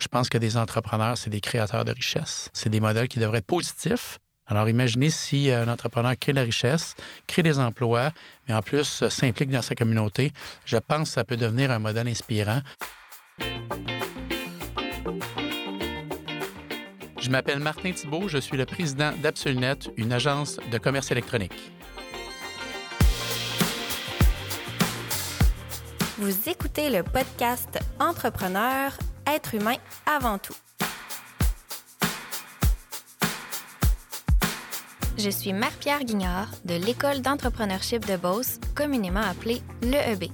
Je 0.00 0.06
pense 0.06 0.28
que 0.28 0.38
des 0.38 0.56
entrepreneurs, 0.56 1.18
c'est 1.18 1.28
des 1.28 1.40
créateurs 1.40 1.84
de 1.84 1.90
richesse. 1.92 2.50
C'est 2.52 2.68
des 2.68 2.78
modèles 2.78 3.08
qui 3.08 3.18
devraient 3.18 3.38
être 3.38 3.46
positifs. 3.46 4.20
Alors, 4.46 4.68
imaginez 4.68 5.10
si 5.10 5.50
un 5.50 5.66
entrepreneur 5.66 6.14
crée 6.18 6.32
de 6.32 6.38
la 6.38 6.44
richesse, 6.44 6.94
crée 7.26 7.42
des 7.42 7.58
emplois, 7.58 8.12
mais 8.46 8.54
en 8.54 8.62
plus 8.62 9.02
euh, 9.02 9.10
s'implique 9.10 9.50
dans 9.50 9.60
sa 9.60 9.74
communauté. 9.74 10.32
Je 10.64 10.76
pense 10.76 11.08
que 11.08 11.14
ça 11.14 11.24
peut 11.24 11.36
devenir 11.36 11.72
un 11.72 11.80
modèle 11.80 12.06
inspirant. 12.06 12.60
Je 17.20 17.28
m'appelle 17.28 17.58
Martin 17.58 17.92
Thibault, 17.92 18.28
je 18.28 18.38
suis 18.38 18.56
le 18.56 18.64
président 18.66 19.12
d'Absolunet, 19.20 19.78
une 19.96 20.12
agence 20.12 20.58
de 20.70 20.78
commerce 20.78 21.10
électronique. 21.10 21.72
Vous 26.18 26.48
écoutez 26.48 26.88
le 26.88 27.02
podcast 27.02 27.78
Entrepreneur, 28.00 28.96
être 29.34 29.54
humain 29.54 29.76
avant 30.06 30.38
tout. 30.38 30.54
Je 35.18 35.30
suis 35.30 35.52
Marie-Pierre 35.52 36.04
Guignard 36.04 36.48
de 36.64 36.74
l'École 36.74 37.22
d'entrepreneurship 37.22 38.06
de 38.06 38.16
Beauce, 38.16 38.60
communément 38.76 39.20
appelée 39.20 39.62
l'EEB. 39.82 40.30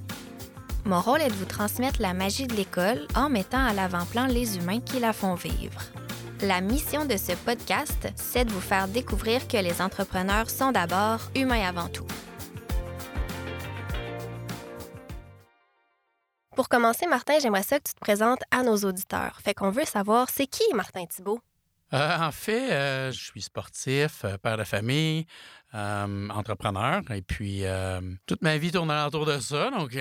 Mon 0.85 1.01
rôle 1.01 1.21
est 1.21 1.29
de 1.29 1.33
vous 1.33 1.45
transmettre 1.45 1.99
la 1.99 2.13
magie 2.13 2.45
de 2.45 2.53
l'école 2.53 3.07
en 3.15 3.27
mettant 3.27 3.65
à 3.65 3.73
l'avant-plan 3.73 4.27
les 4.27 4.57
humains 4.57 4.81
qui 4.81 4.99
la 4.99 5.13
font 5.13 5.33
vivre. 5.33 5.81
La 6.41 6.61
mission 6.61 7.05
de 7.05 7.17
ce 7.17 7.31
podcast, 7.31 8.09
c'est 8.15 8.45
de 8.45 8.51
vous 8.51 8.61
faire 8.61 8.87
découvrir 8.87 9.47
que 9.47 9.57
les 9.57 9.81
entrepreneurs 9.81 10.51
sont 10.51 10.71
d'abord 10.71 11.31
humains 11.33 11.67
avant 11.67 11.87
tout. 11.87 12.05
Pour 16.55 16.69
commencer, 16.69 17.05
Martin, 17.05 17.33
j'aimerais 17.41 17.63
ça 17.63 17.79
que 17.79 17.89
tu 17.89 17.93
te 17.93 17.99
présentes 17.99 18.41
à 18.49 18.63
nos 18.63 18.77
auditeurs. 18.77 19.39
Fait 19.43 19.53
qu'on 19.53 19.71
veut 19.71 19.83
savoir, 19.83 20.29
c'est 20.29 20.47
qui 20.47 20.63
Martin 20.73 21.05
Thibault? 21.05 21.41
Euh, 21.93 22.17
en 22.17 22.31
fait, 22.31 22.71
euh, 22.71 23.11
je 23.11 23.23
suis 23.23 23.41
sportif, 23.41 24.23
euh, 24.23 24.37
père 24.37 24.57
de 24.57 24.63
famille, 24.63 25.25
entrepreneur, 25.73 27.01
et 27.11 27.21
puis 27.21 27.63
toute 28.25 28.41
ma 28.41 28.57
vie 28.57 28.71
tourne 28.71 28.89
autour 28.89 29.25
de 29.25 29.39
ça. 29.39 29.69
Donc, 29.71 29.97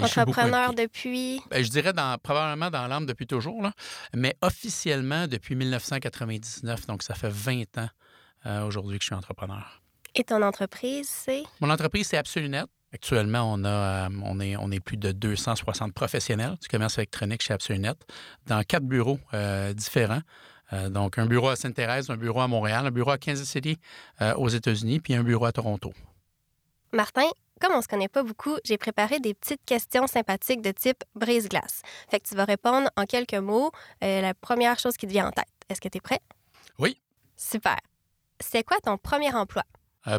entrepreneur 0.00 0.72
depuis? 0.72 1.40
Ben, 1.50 1.64
je 1.64 1.68
dirais 1.68 1.92
dans, 1.92 2.16
probablement 2.18 2.70
dans 2.70 2.86
l'âme 2.86 3.04
depuis 3.04 3.26
toujours, 3.26 3.60
là, 3.60 3.72
mais 4.14 4.36
officiellement 4.40 5.26
depuis 5.26 5.56
1999. 5.56 6.86
Donc, 6.86 7.02
ça 7.02 7.16
fait 7.16 7.32
20 7.32 7.78
ans 7.78 8.64
aujourd'hui 8.64 8.98
que 8.98 9.02
je 9.02 9.08
suis 9.08 9.16
entrepreneur. 9.16 9.80
Et 10.14 10.22
ton 10.22 10.40
entreprise, 10.42 11.08
c'est? 11.08 11.42
Mon 11.60 11.70
entreprise, 11.70 12.06
c'est 12.06 12.18
Absolunet. 12.18 12.62
Actuellement, 12.94 13.52
on, 13.52 13.64
a, 13.64 14.06
euh, 14.06 14.08
on, 14.22 14.38
est, 14.38 14.56
on 14.56 14.70
est 14.70 14.78
plus 14.78 14.96
de 14.96 15.10
260 15.10 15.92
professionnels 15.92 16.56
du 16.62 16.68
commerce 16.68 16.96
électronique 16.96 17.42
chez 17.42 17.52
Absolunet 17.52 17.94
dans 18.46 18.62
quatre 18.62 18.84
bureaux 18.84 19.18
euh, 19.34 19.72
différents. 19.72 20.20
Euh, 20.72 20.88
donc, 20.90 21.18
un 21.18 21.26
bureau 21.26 21.48
à 21.48 21.56
Sainte-Thérèse, 21.56 22.08
un 22.08 22.16
bureau 22.16 22.40
à 22.40 22.46
Montréal, 22.46 22.86
un 22.86 22.92
bureau 22.92 23.10
à 23.10 23.18
Kansas 23.18 23.48
City 23.48 23.80
aux 24.36 24.48
États-Unis, 24.48 25.00
puis 25.00 25.14
un 25.14 25.24
bureau 25.24 25.44
à 25.44 25.50
Toronto. 25.50 25.92
Martin, 26.92 27.28
comme 27.60 27.72
on 27.74 27.82
se 27.82 27.88
connaît 27.88 28.06
pas 28.06 28.22
beaucoup, 28.22 28.56
j'ai 28.64 28.78
préparé 28.78 29.18
des 29.18 29.34
petites 29.34 29.64
questions 29.66 30.06
sympathiques 30.06 30.62
de 30.62 30.70
type 30.70 31.02
brise-glace. 31.16 31.82
Fait 32.08 32.20
que 32.20 32.28
tu 32.28 32.36
vas 32.36 32.44
répondre 32.44 32.88
en 32.96 33.06
quelques 33.06 33.34
mots 33.34 33.72
la 34.02 34.34
première 34.34 34.78
chose 34.78 34.96
qui 34.96 35.08
te 35.08 35.12
vient 35.12 35.26
en 35.26 35.32
tête. 35.32 35.48
Est-ce 35.68 35.80
que 35.80 35.88
tu 35.88 35.98
es 35.98 36.00
prêt? 36.00 36.20
Oui. 36.78 37.00
Super. 37.36 37.78
C'est 38.38 38.62
quoi 38.62 38.78
ton 38.78 38.96
premier 38.98 39.34
emploi? 39.34 39.64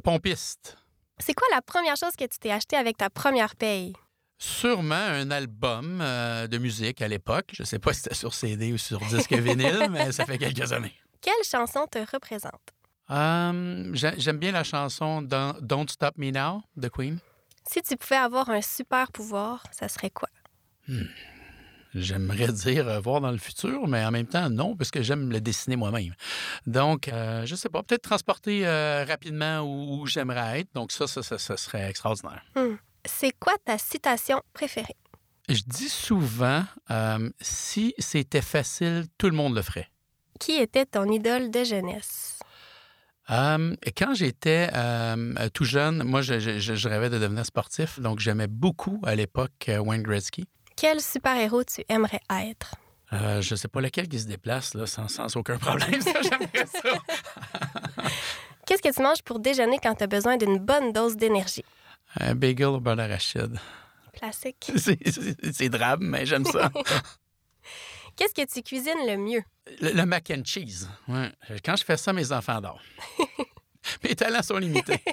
pompiste. 0.03 0.77
C'est 1.19 1.33
quoi 1.33 1.47
la 1.51 1.61
première 1.61 1.95
chose 1.95 2.15
que 2.17 2.25
tu 2.25 2.37
t'es 2.39 2.51
acheté 2.51 2.75
avec 2.75 2.97
ta 2.97 3.09
première 3.09 3.55
paye? 3.55 3.93
Sûrement 4.37 4.95
un 4.95 5.31
album 5.31 5.99
euh, 6.01 6.47
de 6.47 6.57
musique 6.57 7.01
à 7.01 7.07
l'époque. 7.07 7.51
Je 7.53 7.63
ne 7.63 7.65
sais 7.65 7.79
pas 7.79 7.93
si 7.93 8.01
c'était 8.01 8.15
sur 8.15 8.33
CD 8.33 8.73
ou 8.73 8.77
sur 8.77 8.99
disque 8.99 9.33
vinyle, 9.33 9.87
mais 9.89 10.11
ça 10.11 10.25
fait 10.25 10.37
quelques 10.37 10.71
années. 10.73 10.93
Quelle 11.21 11.33
chanson 11.43 11.87
te 11.89 11.99
représente? 12.11 12.73
Euh, 13.11 13.91
j'aime 13.93 14.37
bien 14.37 14.51
la 14.51 14.63
chanson 14.63 15.21
Don't 15.21 15.87
Stop 15.89 16.17
Me 16.17 16.31
Now 16.31 16.63
de 16.75 16.89
Queen. 16.89 17.19
Si 17.67 17.81
tu 17.81 17.95
pouvais 17.95 18.17
avoir 18.17 18.49
un 18.49 18.61
super 18.61 19.11
pouvoir, 19.11 19.63
ça 19.71 19.87
serait 19.87 20.09
quoi? 20.09 20.29
Hmm 20.87 21.05
j'aimerais 21.95 22.51
dire 22.51 22.87
euh, 22.87 22.99
voir 22.99 23.21
dans 23.21 23.31
le 23.31 23.37
futur, 23.37 23.87
mais 23.87 24.03
en 24.05 24.11
même 24.11 24.27
temps, 24.27 24.49
non, 24.49 24.75
parce 24.75 24.91
que 24.91 25.01
j'aime 25.01 25.31
le 25.31 25.41
dessiner 25.41 25.75
moi-même. 25.75 26.13
Donc, 26.67 27.07
euh, 27.07 27.45
je 27.45 27.53
ne 27.53 27.57
sais 27.57 27.69
pas, 27.69 27.81
peut-être 27.81 28.03
transporter 28.03 28.67
euh, 28.67 29.05
rapidement 29.05 29.61
où, 29.61 30.05
j'aimerais 30.05 30.61
être. 30.61 30.69
Donc, 30.73 30.91
ça, 30.91 31.07
ça, 31.07 31.23
ça, 31.23 31.57
serait 31.57 31.89
extraordinaire. 31.89 32.43
Hmm. 32.55 32.75
C'est 33.05 33.31
quoi 33.39 33.53
ta 33.63 33.77
citation 33.77 34.41
préférée? 34.53 34.95
Je 35.47 35.61
dis 35.67 35.89
souvent, 35.89 36.65
si 37.39 37.93
c'était 37.99 38.41
facile, 38.41 39.05
tout 39.19 39.27
le 39.27 39.35
monde 39.35 39.55
le 39.55 39.61
ferait. 39.61 39.89
Qui 40.39 40.53
était 40.53 40.87
ton 40.87 41.05
idole 41.11 41.51
de 41.51 41.63
jeunesse? 41.63 42.39
quand 43.27 44.13
j'étais 44.13 44.69
tout 45.53 45.65
jeune, 45.65 46.03
moi, 46.03 46.21
je, 46.21 46.39
je, 46.39 46.89
rêvais 46.89 47.11
de 47.11 47.19
devenir 47.19 47.45
sportif. 47.45 47.99
Donc, 47.99 48.19
j'aimais 48.19 48.47
beaucoup 48.47 48.99
à 49.03 49.13
l'époque 49.13 49.69
Wayne 49.69 50.01
Gretzky. 50.01 50.45
Quel 50.75 51.01
super-héros 51.01 51.63
tu 51.63 51.83
aimerais 51.87 52.21
être? 52.29 52.75
Euh, 53.13 53.41
je 53.41 53.53
ne 53.53 53.57
sais 53.57 53.67
pas 53.67 53.81
lequel 53.81 54.07
qui 54.07 54.19
se 54.19 54.27
déplace 54.27 54.73
là, 54.73 54.85
sans, 54.85 55.35
aucun 55.37 55.57
problème. 55.57 56.01
Ça, 56.01 56.21
j'aimerais 56.21 56.65
ça. 56.65 56.89
Qu'est-ce 58.65 58.81
que 58.81 58.93
tu 58.93 59.01
manges 59.01 59.21
pour 59.21 59.39
déjeuner 59.39 59.77
quand 59.81 59.95
tu 59.95 60.03
as 60.03 60.07
besoin 60.07 60.37
d'une 60.37 60.57
bonne 60.57 60.91
dose 60.91 61.15
d'énergie? 61.15 61.63
Un 62.19 62.33
bagel 62.33 62.67
au 62.67 62.79
beurre 62.79 62.95
d'arachide. 62.95 63.59
Classique. 64.13 64.71
C'est 65.53 65.69
drabe, 65.69 66.01
mais 66.01 66.25
j'aime 66.25 66.45
ça. 66.45 66.71
Qu'est-ce 68.15 68.33
que 68.33 68.45
tu 68.51 68.63
cuisines 68.63 69.05
le 69.05 69.17
mieux? 69.17 69.43
Le, 69.81 70.03
mac 70.05 70.31
and 70.31 70.43
cheese. 70.45 70.87
Quand 71.63 71.75
je 71.75 71.83
fais 71.83 71.97
ça, 71.97 72.13
mes 72.13 72.31
enfants 72.31 72.61
dorment. 72.61 72.79
mes 74.03 74.15
talents 74.15 74.41
sont 74.41 74.57
limités. 74.57 75.03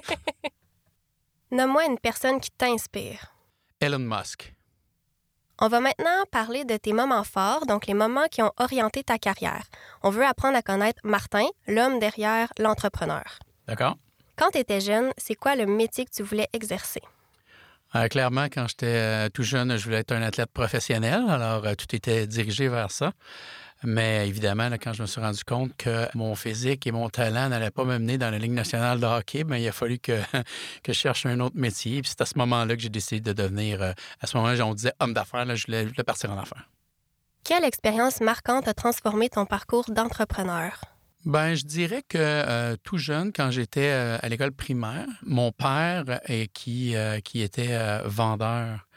Nomme-moi 1.51 1.85
une 1.85 1.99
personne 1.99 2.39
qui 2.39 2.49
t'inspire. 2.51 3.35
Elon 3.79 3.99
Musk. 3.99 4.53
On 5.59 5.67
va 5.67 5.79
maintenant 5.79 6.25
parler 6.31 6.65
de 6.65 6.77
tes 6.77 6.93
moments 6.93 7.23
forts, 7.23 7.65
donc 7.67 7.85
les 7.85 7.93
moments 7.93 8.27
qui 8.29 8.41
ont 8.41 8.51
orienté 8.57 9.03
ta 9.03 9.19
carrière. 9.19 9.63
On 10.01 10.09
veut 10.09 10.25
apprendre 10.25 10.57
à 10.57 10.61
connaître 10.61 10.99
Martin, 11.03 11.45
l'homme 11.67 11.99
derrière 11.99 12.51
l'entrepreneur. 12.57 13.39
D'accord. 13.67 13.97
Quand 14.35 14.49
tu 14.49 14.57
étais 14.57 14.81
jeune, 14.81 15.11
c'est 15.17 15.35
quoi 15.35 15.55
le 15.55 15.65
métier 15.65 16.05
que 16.05 16.11
tu 16.11 16.23
voulais 16.23 16.47
exercer? 16.53 17.01
Euh, 17.95 18.07
clairement, 18.07 18.45
quand 18.45 18.67
j'étais 18.67 18.87
euh, 18.87 19.29
tout 19.29 19.43
jeune, 19.43 19.77
je 19.77 19.83
voulais 19.83 19.99
être 19.99 20.13
un 20.13 20.23
athlète 20.23 20.51
professionnel, 20.51 21.25
alors 21.29 21.63
euh, 21.65 21.75
tout 21.75 21.95
était 21.95 22.25
dirigé 22.25 22.67
vers 22.67 22.89
ça. 22.89 23.13
Mais 23.83 24.27
évidemment, 24.27 24.69
quand 24.81 24.93
je 24.93 25.01
me 25.01 25.07
suis 25.07 25.19
rendu 25.19 25.43
compte 25.43 25.75
que 25.75 26.07
mon 26.15 26.35
physique 26.35 26.87
et 26.87 26.91
mon 26.91 27.09
talent 27.09 27.49
n'allaient 27.49 27.71
pas 27.71 27.83
me 27.83 27.97
mener 27.97 28.17
dans 28.17 28.29
la 28.29 28.39
Ligue 28.39 28.53
nationale 28.53 28.99
de 28.99 29.05
hockey, 29.05 29.43
bien, 29.43 29.57
il 29.57 29.67
a 29.67 29.71
fallu 29.71 29.99
que, 29.99 30.21
que 30.83 30.93
je 30.93 30.97
cherche 30.97 31.25
un 31.25 31.39
autre 31.39 31.57
métier. 31.57 32.01
Puis 32.01 32.11
c'est 32.11 32.21
à 32.21 32.25
ce 32.25 32.37
moment-là 32.37 32.75
que 32.75 32.81
j'ai 32.81 32.89
décidé 32.89 33.21
de 33.21 33.33
devenir, 33.33 33.81
euh, 33.81 33.91
à 34.21 34.27
ce 34.27 34.37
moment-là, 34.37 34.65
on 34.65 34.73
disait 34.73 34.93
homme 34.99 35.13
d'affaires, 35.13 35.55
je 35.55 35.65
voulais, 35.65 35.85
partir 36.05 36.31
en 36.31 36.37
affaires. 36.37 36.69
Quelle 37.43 37.65
expérience 37.65 38.21
marquante 38.21 38.67
a 38.67 38.73
transformé 38.73 39.29
ton 39.29 39.45
parcours 39.45 39.85
d'entrepreneur? 39.89 40.79
Ben, 41.25 41.55
je 41.55 41.65
dirais 41.65 42.03
que 42.07 42.17
euh, 42.17 42.75
tout 42.83 42.97
jeune, 42.97 43.31
quand 43.33 43.51
j'étais 43.51 43.91
euh, 43.91 44.17
à 44.21 44.29
l'école 44.29 44.51
primaire, 44.51 45.07
mon 45.23 45.51
père, 45.51 46.03
qui, 46.53 46.95
qui 47.23 47.41
était 47.41 47.99
vendeur 48.05 48.87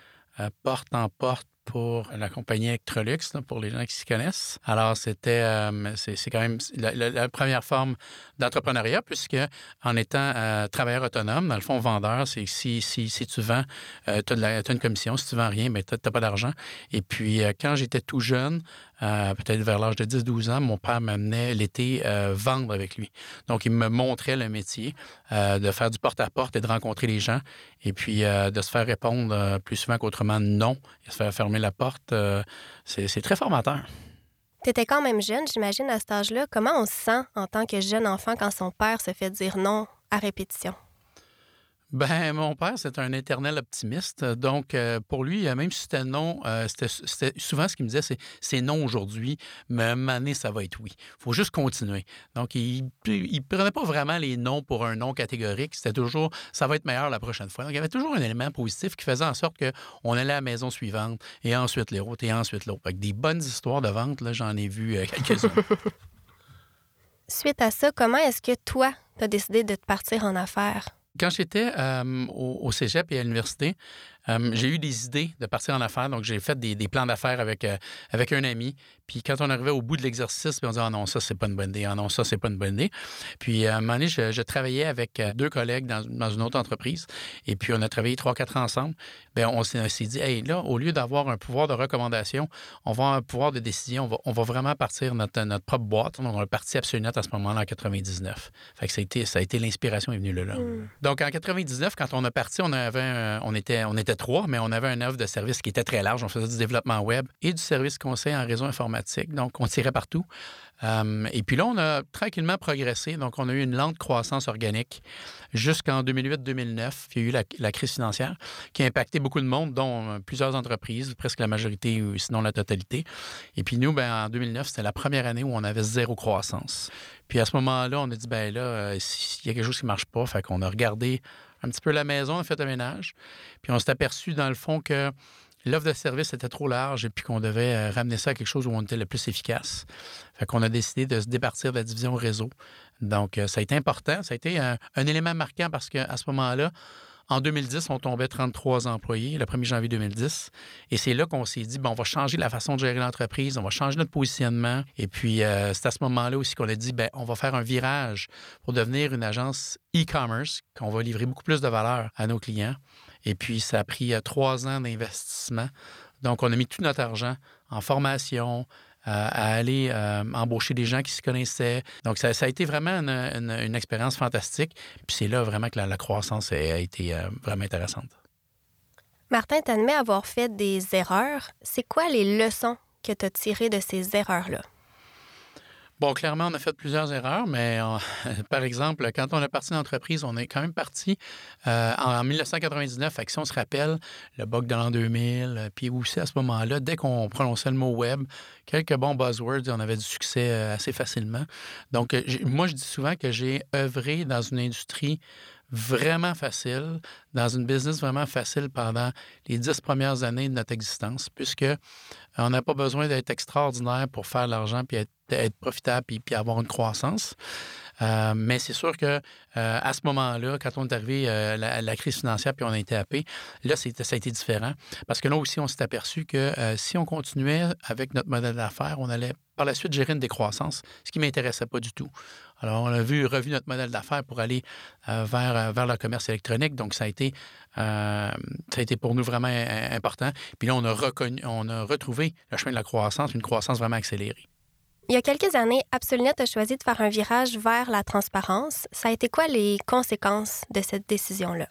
porte 0.63 0.89
en 0.93 1.09
porte 1.09 1.49
pour 1.67 2.09
la 2.17 2.31
compagnie 2.31 2.69
Electrolux, 2.69 3.19
pour 3.47 3.61
les 3.61 3.71
gens 3.71 3.85
qui 3.85 3.95
s'y 3.95 4.07
connaissent. 4.07 4.59
Alors, 4.65 4.97
c'était, 4.97 5.43
euh, 5.43 5.95
quand 6.33 6.41
même 6.41 6.59
la, 6.77 7.29
première 7.29 7.65
forme 7.65 7.97
d'entrepreneuriat, 8.39 9.03
puisque 9.03 9.37
en 9.83 9.97
étant 9.97 10.33
euh, 10.35 10.69
travailleur 10.69 11.03
autonome, 11.03 11.49
dans 11.49 11.57
le 11.57 11.61
fond, 11.61 11.79
vendeur, 11.79 12.27
c'est 12.27 12.47
si, 12.47 12.81
si, 12.81 13.11
si 13.11 13.27
tu 13.27 13.43
vends, 13.43 13.65
euh, 14.09 14.23
tu 14.25 14.33
as, 14.43 14.71
une 14.71 14.79
commission. 14.79 15.17
Si 15.17 15.29
tu 15.29 15.37
vends 15.37 15.51
rien, 15.51 15.69
mais 15.69 15.83
ben, 15.83 15.99
tu 16.01 16.07
n'as 16.07 16.13
pas 16.13 16.21
d'argent. 16.21 16.53
Et 16.93 17.03
puis, 17.03 17.43
quand 17.61 17.75
j'étais 17.75 18.01
tout 18.01 18.21
jeune, 18.21 18.63
peut-être 19.01 19.61
vers 19.61 19.79
l'âge 19.79 19.97
de 19.97 20.05
10-12 20.05 20.51
ans, 20.51 20.61
mon 20.61 20.79
père 20.79 21.01
m'amenait 21.01 21.55
l'été 21.55 22.03
vendre 22.33 22.73
avec 22.73 22.97
lui. 22.97 23.11
Donc, 23.49 23.65
il 23.65 23.73
me 23.73 23.89
montrait 23.89 24.37
le 24.37 24.49
métier 24.49 24.95
de 25.31 25.71
faire 25.71 25.91
du 25.91 25.99
porte-à-porte 25.99 26.57
et 26.57 26.61
de 26.61 26.67
rencontrer 26.67 27.07
les 27.07 27.21
gens, 27.21 27.41
et 27.85 27.93
puis 27.93 28.23
de 28.23 28.61
se 28.63 28.71
faire 28.71 28.87
répondre 28.87 29.59
plus 29.61 29.77
souvent 29.77 29.99
qu'autrement 29.99 30.41
non, 30.41 30.77
et 31.07 31.11
se 31.11 31.17
faire 31.17 31.33
fermer 31.33 31.59
la 31.59 31.73
porte, 31.73 32.13
euh, 32.13 32.43
c'est 32.85 33.21
très 33.21 33.37
formateur. 33.37 33.81
Tu 34.65 34.71
étais 34.71 34.87
quand 34.87 35.03
même 35.03 35.23
jeune, 35.23 35.47
j'imagine, 35.53 35.89
à 35.91 35.99
cet 35.99 36.11
âge-là. 36.11 36.47
Comment 36.51 36.81
on 36.81 36.87
se 36.87 36.93
sent 36.93 37.23
en 37.35 37.47
tant 37.47 37.67
que 37.67 37.81
jeune 37.81 38.07
enfant 38.07 38.35
quand 38.37 38.51
son 38.51 38.71
père 38.71 39.01
se 39.01 39.13
fait 39.13 39.31
dire 39.31 39.57
non 39.57 39.87
à 40.11 40.19
répétition? 40.19 40.75
Ben, 41.93 42.33
mon 42.33 42.57
père, 42.57 42.73
c'est 42.77 42.99
un 42.99 43.13
éternel 43.13 43.59
optimiste. 43.59 44.25
Donc, 44.25 44.75
euh, 44.75 44.99
pour 44.99 45.25
lui, 45.25 45.43
même 45.55 45.71
si 45.71 45.83
c'était 45.83 46.03
non, 46.03 46.41
euh, 46.45 46.67
c'était 46.67 47.33
souvent 47.37 47.69
ce 47.69 47.77
qu'il 47.77 47.85
me 47.85 47.91
disait, 47.91 48.17
c'est 48.41 48.61
non 48.61 48.85
aujourd'hui, 48.85 49.39
mais 49.69 49.95
donné, 49.95 50.35
ça 50.35 50.51
va 50.51 50.65
être 50.65 50.81
oui. 50.81 50.93
Il 50.99 51.23
faut 51.23 51.33
juste 51.33 51.53
continuer. 51.53 52.05
Donc, 52.35 52.57
il 52.57 52.91
ne 53.07 53.39
prenait 53.41 53.71
pas 53.71 53.85
vraiment 53.85 54.19
les 54.19 54.37
noms 54.37 54.63
pour 54.63 54.85
un 54.85 54.97
non 54.97 55.15
catégorique. 55.15 55.77
C'était 55.77 55.93
toujours 55.93 56.31
ça 56.53 56.67
va 56.67 56.77
être 56.77 56.85
meilleur 56.85 57.09
la 57.09 57.21
prochaine 57.21 57.51
fois. 57.51 57.65
Donc, 57.65 57.73
il 57.73 57.77
y 57.77 57.79
avait 57.79 57.89
toujours 57.89 58.15
un 58.15 58.21
élément 58.21 58.51
positif 58.51 58.97
qui 58.97 59.05
faisait 59.05 59.25
en 59.25 59.35
sorte 59.35 59.57
qu'on 59.59 60.13
allait 60.13 60.33
à 60.33 60.37
la 60.37 60.41
maison 60.41 60.71
suivante 60.71 61.23
et 61.45 61.57
ensuite 61.57 61.93
les 61.93 62.01
routes 62.01 62.23
et 62.25 62.33
ensuite 62.33 62.67
l'autre. 62.67 62.83
Avec 62.85 62.99
des 62.99 63.13
bonnes 63.13 63.43
histoires 63.43 63.81
de 63.81 63.89
vente, 63.89 64.21
là, 64.21 64.33
j'en 64.33 64.57
ai 64.57 64.69
vu 64.69 64.97
euh, 64.97 65.07
quelques-unes. 65.07 65.51
Suite 67.29 67.61
à 67.61 67.71
ça, 67.71 67.91
comment 67.93 68.19
est-ce 68.19 68.43
que 68.43 68.55
toi, 68.65 68.93
tu 69.19 69.25
as 69.25 69.29
décidé 69.29 69.65
de 69.65 69.75
te 69.75 69.85
partir 69.85 70.25
en 70.25 70.37
affaires? 70.37 70.96
Quand 71.19 71.31
j'étais 71.31 71.73
au, 72.29 72.59
au, 72.63 72.73
cégep 72.73 73.11
et 73.13 73.19
à 73.19 73.23
l'université, 73.23 73.77
euh, 74.29 74.51
j'ai 74.53 74.69
eu 74.69 74.79
des 74.79 75.07
idées 75.07 75.31
de 75.39 75.47
partir 75.47 75.75
en 75.75 75.81
affaires. 75.81 76.09
Donc, 76.09 76.25
j'ai 76.25 76.41
fait 76.41 76.59
des, 76.59 76.89
plans 76.89 77.07
d'affaires 77.07 77.41
avec, 77.41 77.65
euh, 77.65 77.77
avec 78.11 78.33
un 78.33 78.45
ami. 78.45 78.75
Puis, 79.07 79.23
quand 79.23 79.41
on 79.41 79.51
arrivait 79.51 79.71
au 79.71 79.83
bout 79.83 79.97
de 79.97 80.03
l'exercice, 80.03 80.59
on 80.63 80.69
disait 80.69 80.81
Ah 80.83 80.91
non, 80.91 81.07
ça, 81.07 81.21
c'est 81.21 81.35
pas 81.35 81.47
une 81.47 81.55
bonne 81.55 81.71
idée. 81.71 81.85
Ah 81.85 81.95
non, 81.95 82.09
ça, 82.09 82.25
c'est 82.25 82.39
pas 82.39 82.49
une 82.49 82.59
bonne 82.59 82.75
idée. 82.75 82.91
Puis, 83.39 83.67
à 83.67 83.77
un 83.77 83.81
moment 83.81 83.95
donné, 83.95 84.09
je, 84.09 84.43
travaillais 84.43 84.85
avec 84.85 85.21
euh, 85.21 85.33
deux 85.33 85.49
collègues 85.49 85.87
dans, 85.87 86.31
une 86.31 86.43
autre 86.43 86.59
entreprise. 86.59 87.07
Et 87.47 87.57
puis, 87.57 87.73
on 87.73 87.83
a 87.83 87.89
travaillé 87.89 88.17
trois, 88.17 88.35
quatre 88.35 88.57
ensemble. 88.57 88.95
Bien, 89.35 89.49
on 89.49 89.63
s'est 89.63 90.07
dit 90.07 90.19
Hey, 90.19 90.43
là, 90.43 90.61
au 90.61 90.79
lieu 90.79 90.93
d'avoir 90.93 91.29
un 91.29 91.37
pouvoir 91.37 91.69
de 91.69 91.75
recommandation, 91.75 92.49
on 92.85 92.93
va 92.93 93.05
avoir 93.05 93.15
un 93.15 93.23
pouvoir 93.23 93.53
de 93.53 93.61
décision. 93.61 94.09
On 94.25 94.33
va, 94.33 94.43
vraiment 94.43 94.75
partir 94.75 95.15
notre, 95.15 95.43
notre 95.43 95.65
propre 95.65 95.85
boîte. 95.85 96.21
On 96.21 96.39
a 96.39 96.47
parti 96.47 96.77
Absolument 96.77 97.11
à 97.15 97.23
ce 97.23 97.29
moment-là 97.33 97.61
en 97.63 97.65
99. 97.65 98.51
Fait 98.75 98.87
que 98.87 98.93
ça 98.93 99.01
a 99.01 99.03
été, 99.03 99.25
ça 99.25 99.39
a 99.39 99.43
été 99.43 99.59
l'inspiration 99.59 100.13
est 100.13 100.19
venue 100.19 100.33
là. 100.33 100.45
là. 100.45 100.57
Hmm. 100.57 100.89
Donc, 101.03 101.21
en 101.21 101.29
99, 101.29 101.95
quand 101.97 102.13
on 102.13 102.25
a 102.25 102.31
parti, 102.31 102.61
on, 102.63 102.73
avait 102.73 103.39
on, 103.43 103.55
était, 103.55 103.85
on 103.85 103.97
était 103.97 104.16
trois, 104.17 104.47
mais 104.49 104.59
on 104.59 104.73
avait 104.73 104.89
un 104.89 105.01
offre 105.01 105.17
de 105.17 105.27
service 105.27 105.63
qui 105.63 105.69
était 105.69 105.85
très 105.85 106.03
large. 106.03 106.25
On 106.25 106.29
faisait 106.29 106.49
du 106.49 106.59
développement 106.59 107.01
web 107.01 107.27
et 107.43 107.53
du 107.53 107.63
service 107.63 107.99
conseil 107.99 108.35
en 108.35 108.47
réseau 108.47 108.65
informatique. 108.65 109.33
Donc, 109.33 109.61
on 109.61 109.67
tirait 109.67 109.93
partout. 109.93 110.25
Euh, 110.85 111.27
et 111.33 111.43
puis 111.43 111.57
là, 111.57 111.67
on 111.67 111.79
a 111.79 112.03
tranquillement 112.13 112.59
progressé. 112.59 113.17
Donc, 113.17 113.39
on 113.39 113.49
a 113.49 113.53
eu 113.53 113.63
une 113.63 113.75
lente 113.75 113.97
croissance 113.99 114.49
organique 114.49 115.03
jusqu'en 115.55 116.03
2008-2009. 116.03 116.93
Il 117.15 117.23
y 117.23 117.25
a 117.25 117.29
eu 117.29 117.45
la, 117.59 117.73
crise 117.73 117.93
financière 117.93 118.37
qui 118.73 118.83
a 118.83 118.87
impacté 118.87 119.19
beaucoup 119.19 119.41
de 119.41 119.47
monde, 119.47 119.73
dont 119.73 120.09
euh, 120.09 120.19
plusieurs 120.19 120.55
entreprises, 120.55 121.15
presque 121.15 121.41
la 121.41 121.47
majorité, 121.47 122.03
sinon 122.19 122.43
la 122.43 122.53
totalité. 122.53 123.05
Et 123.57 123.63
puis 123.63 123.79
nous, 123.79 123.93
ben, 123.93 124.27
en 124.27 124.29
2009, 124.29 124.69
c'était 124.69 124.83
la 124.83 124.93
première 124.93 125.27
année 125.27 125.45
où 125.45 125.51
on 125.55 125.65
avait 125.65 125.83
zéro 125.83 126.15
croissance. 126.15 126.91
Puis 127.29 127.41
à 127.41 127.45
ce 127.45 127.57
moment-là, 127.57 128.01
on 128.01 128.11
a 128.11 128.17
dit, 128.17 128.29
ben 128.29 128.53
là, 128.53 128.61
euh, 128.61 128.97
s'il 128.99 129.47
y 129.47 129.51
a 129.51 129.55
quelque 129.55 129.65
chose 129.65 129.79
qui 129.79 129.85
ne 129.85 129.89
marche 129.89 130.07
pas, 130.07 130.27
fait 130.27 130.43
qu'on 130.43 130.63
a 130.63 130.69
regardé 130.69 131.23
un 131.67 131.71
petit 131.71 131.81
peu 131.81 131.91
la 131.91 132.05
maison, 132.05 132.37
on 132.37 132.41
a 132.41 132.45
fait 132.45 132.61
un 132.61 132.67
ménage. 132.67 133.15
Puis 133.63 133.73
on 133.73 133.79
s'est 133.79 133.91
aperçu, 133.91 134.35
dans 134.35 134.49
le 134.49 134.55
fond, 134.55 134.81
que 134.81 135.11
l'offre 135.65 135.87
de 135.87 135.93
service 135.93 136.33
était 136.33 136.49
trop 136.49 136.69
large 136.69 137.05
et 137.05 137.11
puis 137.11 137.25
qu'on 137.25 137.41
devait 137.41 137.75
euh, 137.75 137.91
ramener 137.91 138.17
ça 138.17 138.31
à 138.31 138.35
quelque 138.35 138.47
chose 138.47 138.67
où 138.67 138.71
on 138.71 138.83
était 138.83 138.97
le 138.97 139.07
plus 139.07 139.29
efficace. 139.29 139.85
Fait 140.35 140.47
qu'on 140.47 140.63
a 140.63 140.69
décidé 140.69 141.07
de 141.07 141.21
se 141.21 141.27
départir 141.27 141.73
de 141.73 141.79
la 141.79 141.85
division 141.85 142.15
réseau. 142.15 142.51
Donc, 143.01 143.37
euh, 143.37 143.47
ça 143.47 143.61
a 143.61 143.63
été 143.63 143.75
important. 143.75 144.23
Ça 144.23 144.33
a 144.33 144.37
été 144.37 144.59
un, 144.59 144.79
un 144.95 145.07
élément 145.07 145.35
marquant 145.35 145.69
parce 145.71 145.89
qu'à 145.89 146.17
ce 146.17 146.25
moment-là, 146.29 146.71
en 147.29 147.41
2010, 147.41 147.91
on 147.91 147.99
tombait 147.99 148.29
33 148.29 148.87
employés, 148.87 149.37
le 149.37 149.45
1er 149.45 149.65
janvier 149.65 149.89
2010. 149.89 150.51
Et 150.91 150.97
c'est 150.97 151.13
là 151.13 151.27
qu'on 151.27 151.45
s'est 151.45 151.63
dit, 151.63 151.79
on 151.85 151.95
va 151.95 152.05
changer 152.05 152.37
la 152.37 152.49
façon 152.49 152.75
de 152.75 152.81
gérer 152.81 153.01
l'entreprise, 153.01 153.59
on 153.59 153.63
va 153.63 153.71
changer 153.71 153.99
notre 153.99 154.13
positionnement. 154.13 154.85
Et 154.97 155.09
puis, 155.09 155.43
euh, 155.43 155.75
c'est 155.75 155.87
à 155.87 155.91
ce 155.91 155.99
moment-là 156.03 156.39
aussi 156.39 156.55
qu'on 156.55 156.69
a 156.69 156.77
dit, 156.77 156.93
ben, 156.93 157.11
on 157.15 157.25
va 157.25 157.35
faire 157.35 157.55
un 157.55 157.63
virage 157.63 158.29
pour 158.63 158.73
devenir 158.73 159.13
une 159.13 159.25
agence 159.25 159.79
e-commerce, 159.95 160.61
qu'on 160.79 160.91
va 160.91 161.03
livrer 161.03 161.27
beaucoup 161.27 161.43
plus 161.43 161.61
de 161.61 161.69
valeur 161.69 162.11
à 162.15 162.27
nos 162.29 162.39
clients. 162.39 162.77
Et 163.25 163.35
puis, 163.35 163.59
ça 163.59 163.81
a 163.81 163.85
pris 163.85 164.15
euh, 164.15 164.21
trois 164.21 164.69
ans 164.69 164.81
d'investissement. 164.81 165.69
Donc, 166.23 166.43
on 166.45 166.53
a 166.53 166.57
mis 166.57 166.67
tout 166.67 166.83
notre 166.83 167.01
argent 167.01 167.37
en 167.71 167.81
formation, 167.81 168.67
à 169.07 169.55
aller 169.55 169.89
euh, 169.91 170.25
embaucher 170.35 170.75
des 170.75 170.85
gens 170.85 171.03
qui 171.03 171.13
se 171.13 171.23
connaissaient. 171.23 171.83
Donc, 172.05 172.19
ça, 172.19 172.29
a 172.29 172.49
été 172.49 172.65
vraiment 172.65 172.91
une, 172.91 173.75
expérience 173.75 174.17
fantastique. 174.17 174.75
Puis 175.07 175.17
c'est 175.17 175.29
là 175.29 175.43
vraiment 175.43 175.69
que 175.69 175.79
la, 175.79 175.97
croissance 175.97 176.53
a, 176.53 176.79
été 176.79 177.15
euh, 177.15 177.29
vraiment 177.43 177.65
intéressante. 177.65 178.11
Martin, 179.31 179.61
tu 179.65 179.71
admets 179.71 179.95
avoir 179.95 180.27
fait 180.27 180.55
des 180.55 180.83
erreurs. 180.95 181.51
C'est 181.63 181.87
quoi 181.87 182.09
les 182.09 182.39
leçons 182.39 182.77
que 183.03 183.13
tu 183.13 183.25
as 183.25 183.31
tirées 183.31 183.71
de 183.71 183.81
ces 183.81 184.17
erreurs-là? 184.17 184.63
Bon, 185.99 186.13
clairement, 186.13 186.49
on 186.49 186.53
a 186.53 186.59
fait 186.59 186.75
plusieurs 186.75 187.11
erreurs, 187.11 187.47
mais 187.47 187.81
euh, 187.81 187.97
par 188.51 188.63
exemple, 188.65 189.11
quand 189.15 189.33
on 189.33 189.43
est 189.43 189.49
parti 189.49 189.71
d'entreprise, 189.71 190.25
on 190.25 190.37
est 190.37 190.47
quand 190.47 190.61
même 190.61 190.75
parti 190.75 191.17
euh, 191.67 191.95
en 191.97 192.23
1999. 192.23 193.15
Fait 193.15 193.31
se 193.31 193.53
rappelle, 193.55 193.99
le 194.37 194.45
bug 194.45 194.67
de 194.67 194.75
l'an 194.75 194.91
2000, 194.91 195.55
euh, 195.57 195.71
puis 195.75 195.89
aussi 195.89 196.21
à 196.21 196.27
ce 196.27 196.33
moment-là, 196.37 196.81
dès 196.81 196.97
qu'on 196.97 197.31
prononçait 197.31 197.71
le 197.71 197.79
mot 197.79 197.93
web, 197.93 198.25
quelques 198.67 198.95
bons 198.95 199.15
buzzwords, 199.15 199.63
on 199.69 199.81
avait 199.81 199.97
du 199.97 200.05
succès 200.05 200.51
assez 200.51 200.93
facilement. 200.93 201.47
Donc, 201.93 202.15
moi, 202.45 202.67
je 202.67 202.75
dis 202.75 202.85
souvent 202.85 203.15
que 203.15 203.31
j'ai 203.33 203.63
œuvré 203.75 204.27
dans 204.27 204.43
une 204.43 204.59
industrie 204.59 205.19
vraiment 205.71 206.35
facile, 206.35 207.01
dans 207.35 207.49
une 207.49 207.67
business 207.67 208.01
vraiment 208.01 208.27
facile 208.27 208.69
pendant 208.71 209.11
les 209.49 209.59
dix 209.59 209.81
premières 209.81 210.23
années 210.23 210.49
de 210.49 210.55
notre 210.55 210.73
existence, 210.73 211.29
puisque 211.29 211.63
euh, 211.63 211.77
on 212.39 212.51
n'a 212.51 212.63
pas 212.63 212.75
besoin 212.75 213.09
d'être 213.09 213.31
extraordinaire 213.31 214.07
pour 214.11 214.27
faire 214.27 214.47
l'argent 214.47 214.85
puis 214.85 214.99
être, 214.99 215.57
profitable 215.61 216.07
puis, 216.07 216.35
avoir 216.37 216.61
une 216.61 216.69
croissance. 216.69 217.35
Euh, 218.01 218.35
mais 218.37 218.59
c'est 218.61 218.75
sûr 218.75 218.97
que 218.97 219.07
euh, 219.07 219.21
à 219.55 219.93
ce 219.93 220.01
moment-là, 220.05 220.59
quand 220.59 220.79
on 220.79 220.87
est 220.87 220.93
arrivé 220.93 221.29
à 221.29 221.57
la, 221.57 221.97
crise 221.97 222.19
financière 222.19 222.55
puis 222.55 222.65
on 222.65 222.71
a 222.71 222.79
été 222.79 222.95
happé, 222.95 223.25
là, 223.65 223.75
ça 223.75 223.89
a 223.89 224.17
été 224.17 224.31
différent. 224.31 224.73
Parce 225.09 225.21
que 225.21 225.29
là 225.29 225.37
aussi, 225.37 225.59
on 225.59 225.67
s'est 225.67 225.83
aperçu 225.83 226.27
que 226.27 226.53
si 226.77 226.97
on 226.97 227.05
continuait 227.05 227.65
avec 227.83 228.15
notre 228.15 228.29
modèle 228.29 228.55
d'affaires, 228.55 229.01
on 229.01 229.09
allait 229.09 229.33
par 229.57 229.67
la 229.67 229.75
suite 229.75 229.93
gérer 229.93 230.13
une 230.13 230.21
décroissance, 230.21 230.83
ce 231.03 231.11
qui 231.11 231.19
ne 231.19 231.25
m'intéressait 231.25 231.67
pas 231.67 231.81
du 231.81 231.93
tout. 231.93 232.11
Alors, 232.61 232.83
on 232.83 232.87
a 232.87 233.03
vu, 233.03 233.27
revu 233.27 233.51
notre 233.51 233.69
modèle 233.69 233.91
d'affaires 233.91 234.25
pour 234.25 234.41
aller 234.41 234.63
euh, 235.09 235.25
vers, 235.25 235.57
euh, 235.57 235.73
vers 235.73 235.87
le 235.87 235.97
commerce 235.97 236.29
électronique. 236.29 236.75
Donc, 236.75 236.95
ça 236.95 237.05
a 237.05 237.07
été, 237.09 237.33
euh, 237.79 238.31
ça 238.73 238.79
a 238.79 238.81
été 238.81 238.97
pour 238.97 239.15
nous 239.15 239.25
vraiment 239.25 239.49
important. 239.91 240.31
Puis 240.59 240.69
là, 240.69 240.75
on 240.75 240.85
a, 240.85 240.93
reconnu, 240.93 241.43
on 241.45 241.69
a 241.69 241.85
retrouvé 241.85 242.35
le 242.51 242.57
chemin 242.57 242.71
de 242.71 242.77
la 242.77 242.83
croissance, 242.83 243.35
une 243.35 243.43
croissance 243.43 243.79
vraiment 243.79 243.97
accélérée. 243.97 244.47
Il 245.09 245.15
y 245.15 245.19
a 245.19 245.23
quelques 245.23 245.55
années, 245.55 245.83
Absolunet 245.93 246.41
a 246.41 246.47
choisi 246.47 246.77
de 246.77 246.83
faire 246.83 247.01
un 247.01 247.09
virage 247.09 247.57
vers 247.59 247.91
la 247.91 248.03
transparence. 248.03 248.89
Ça 248.91 249.09
a 249.09 249.13
été 249.13 249.29
quoi 249.29 249.47
les 249.47 249.79
conséquences 249.87 250.63
de 250.75 250.81
cette 250.81 251.09
décision-là? 251.09 251.69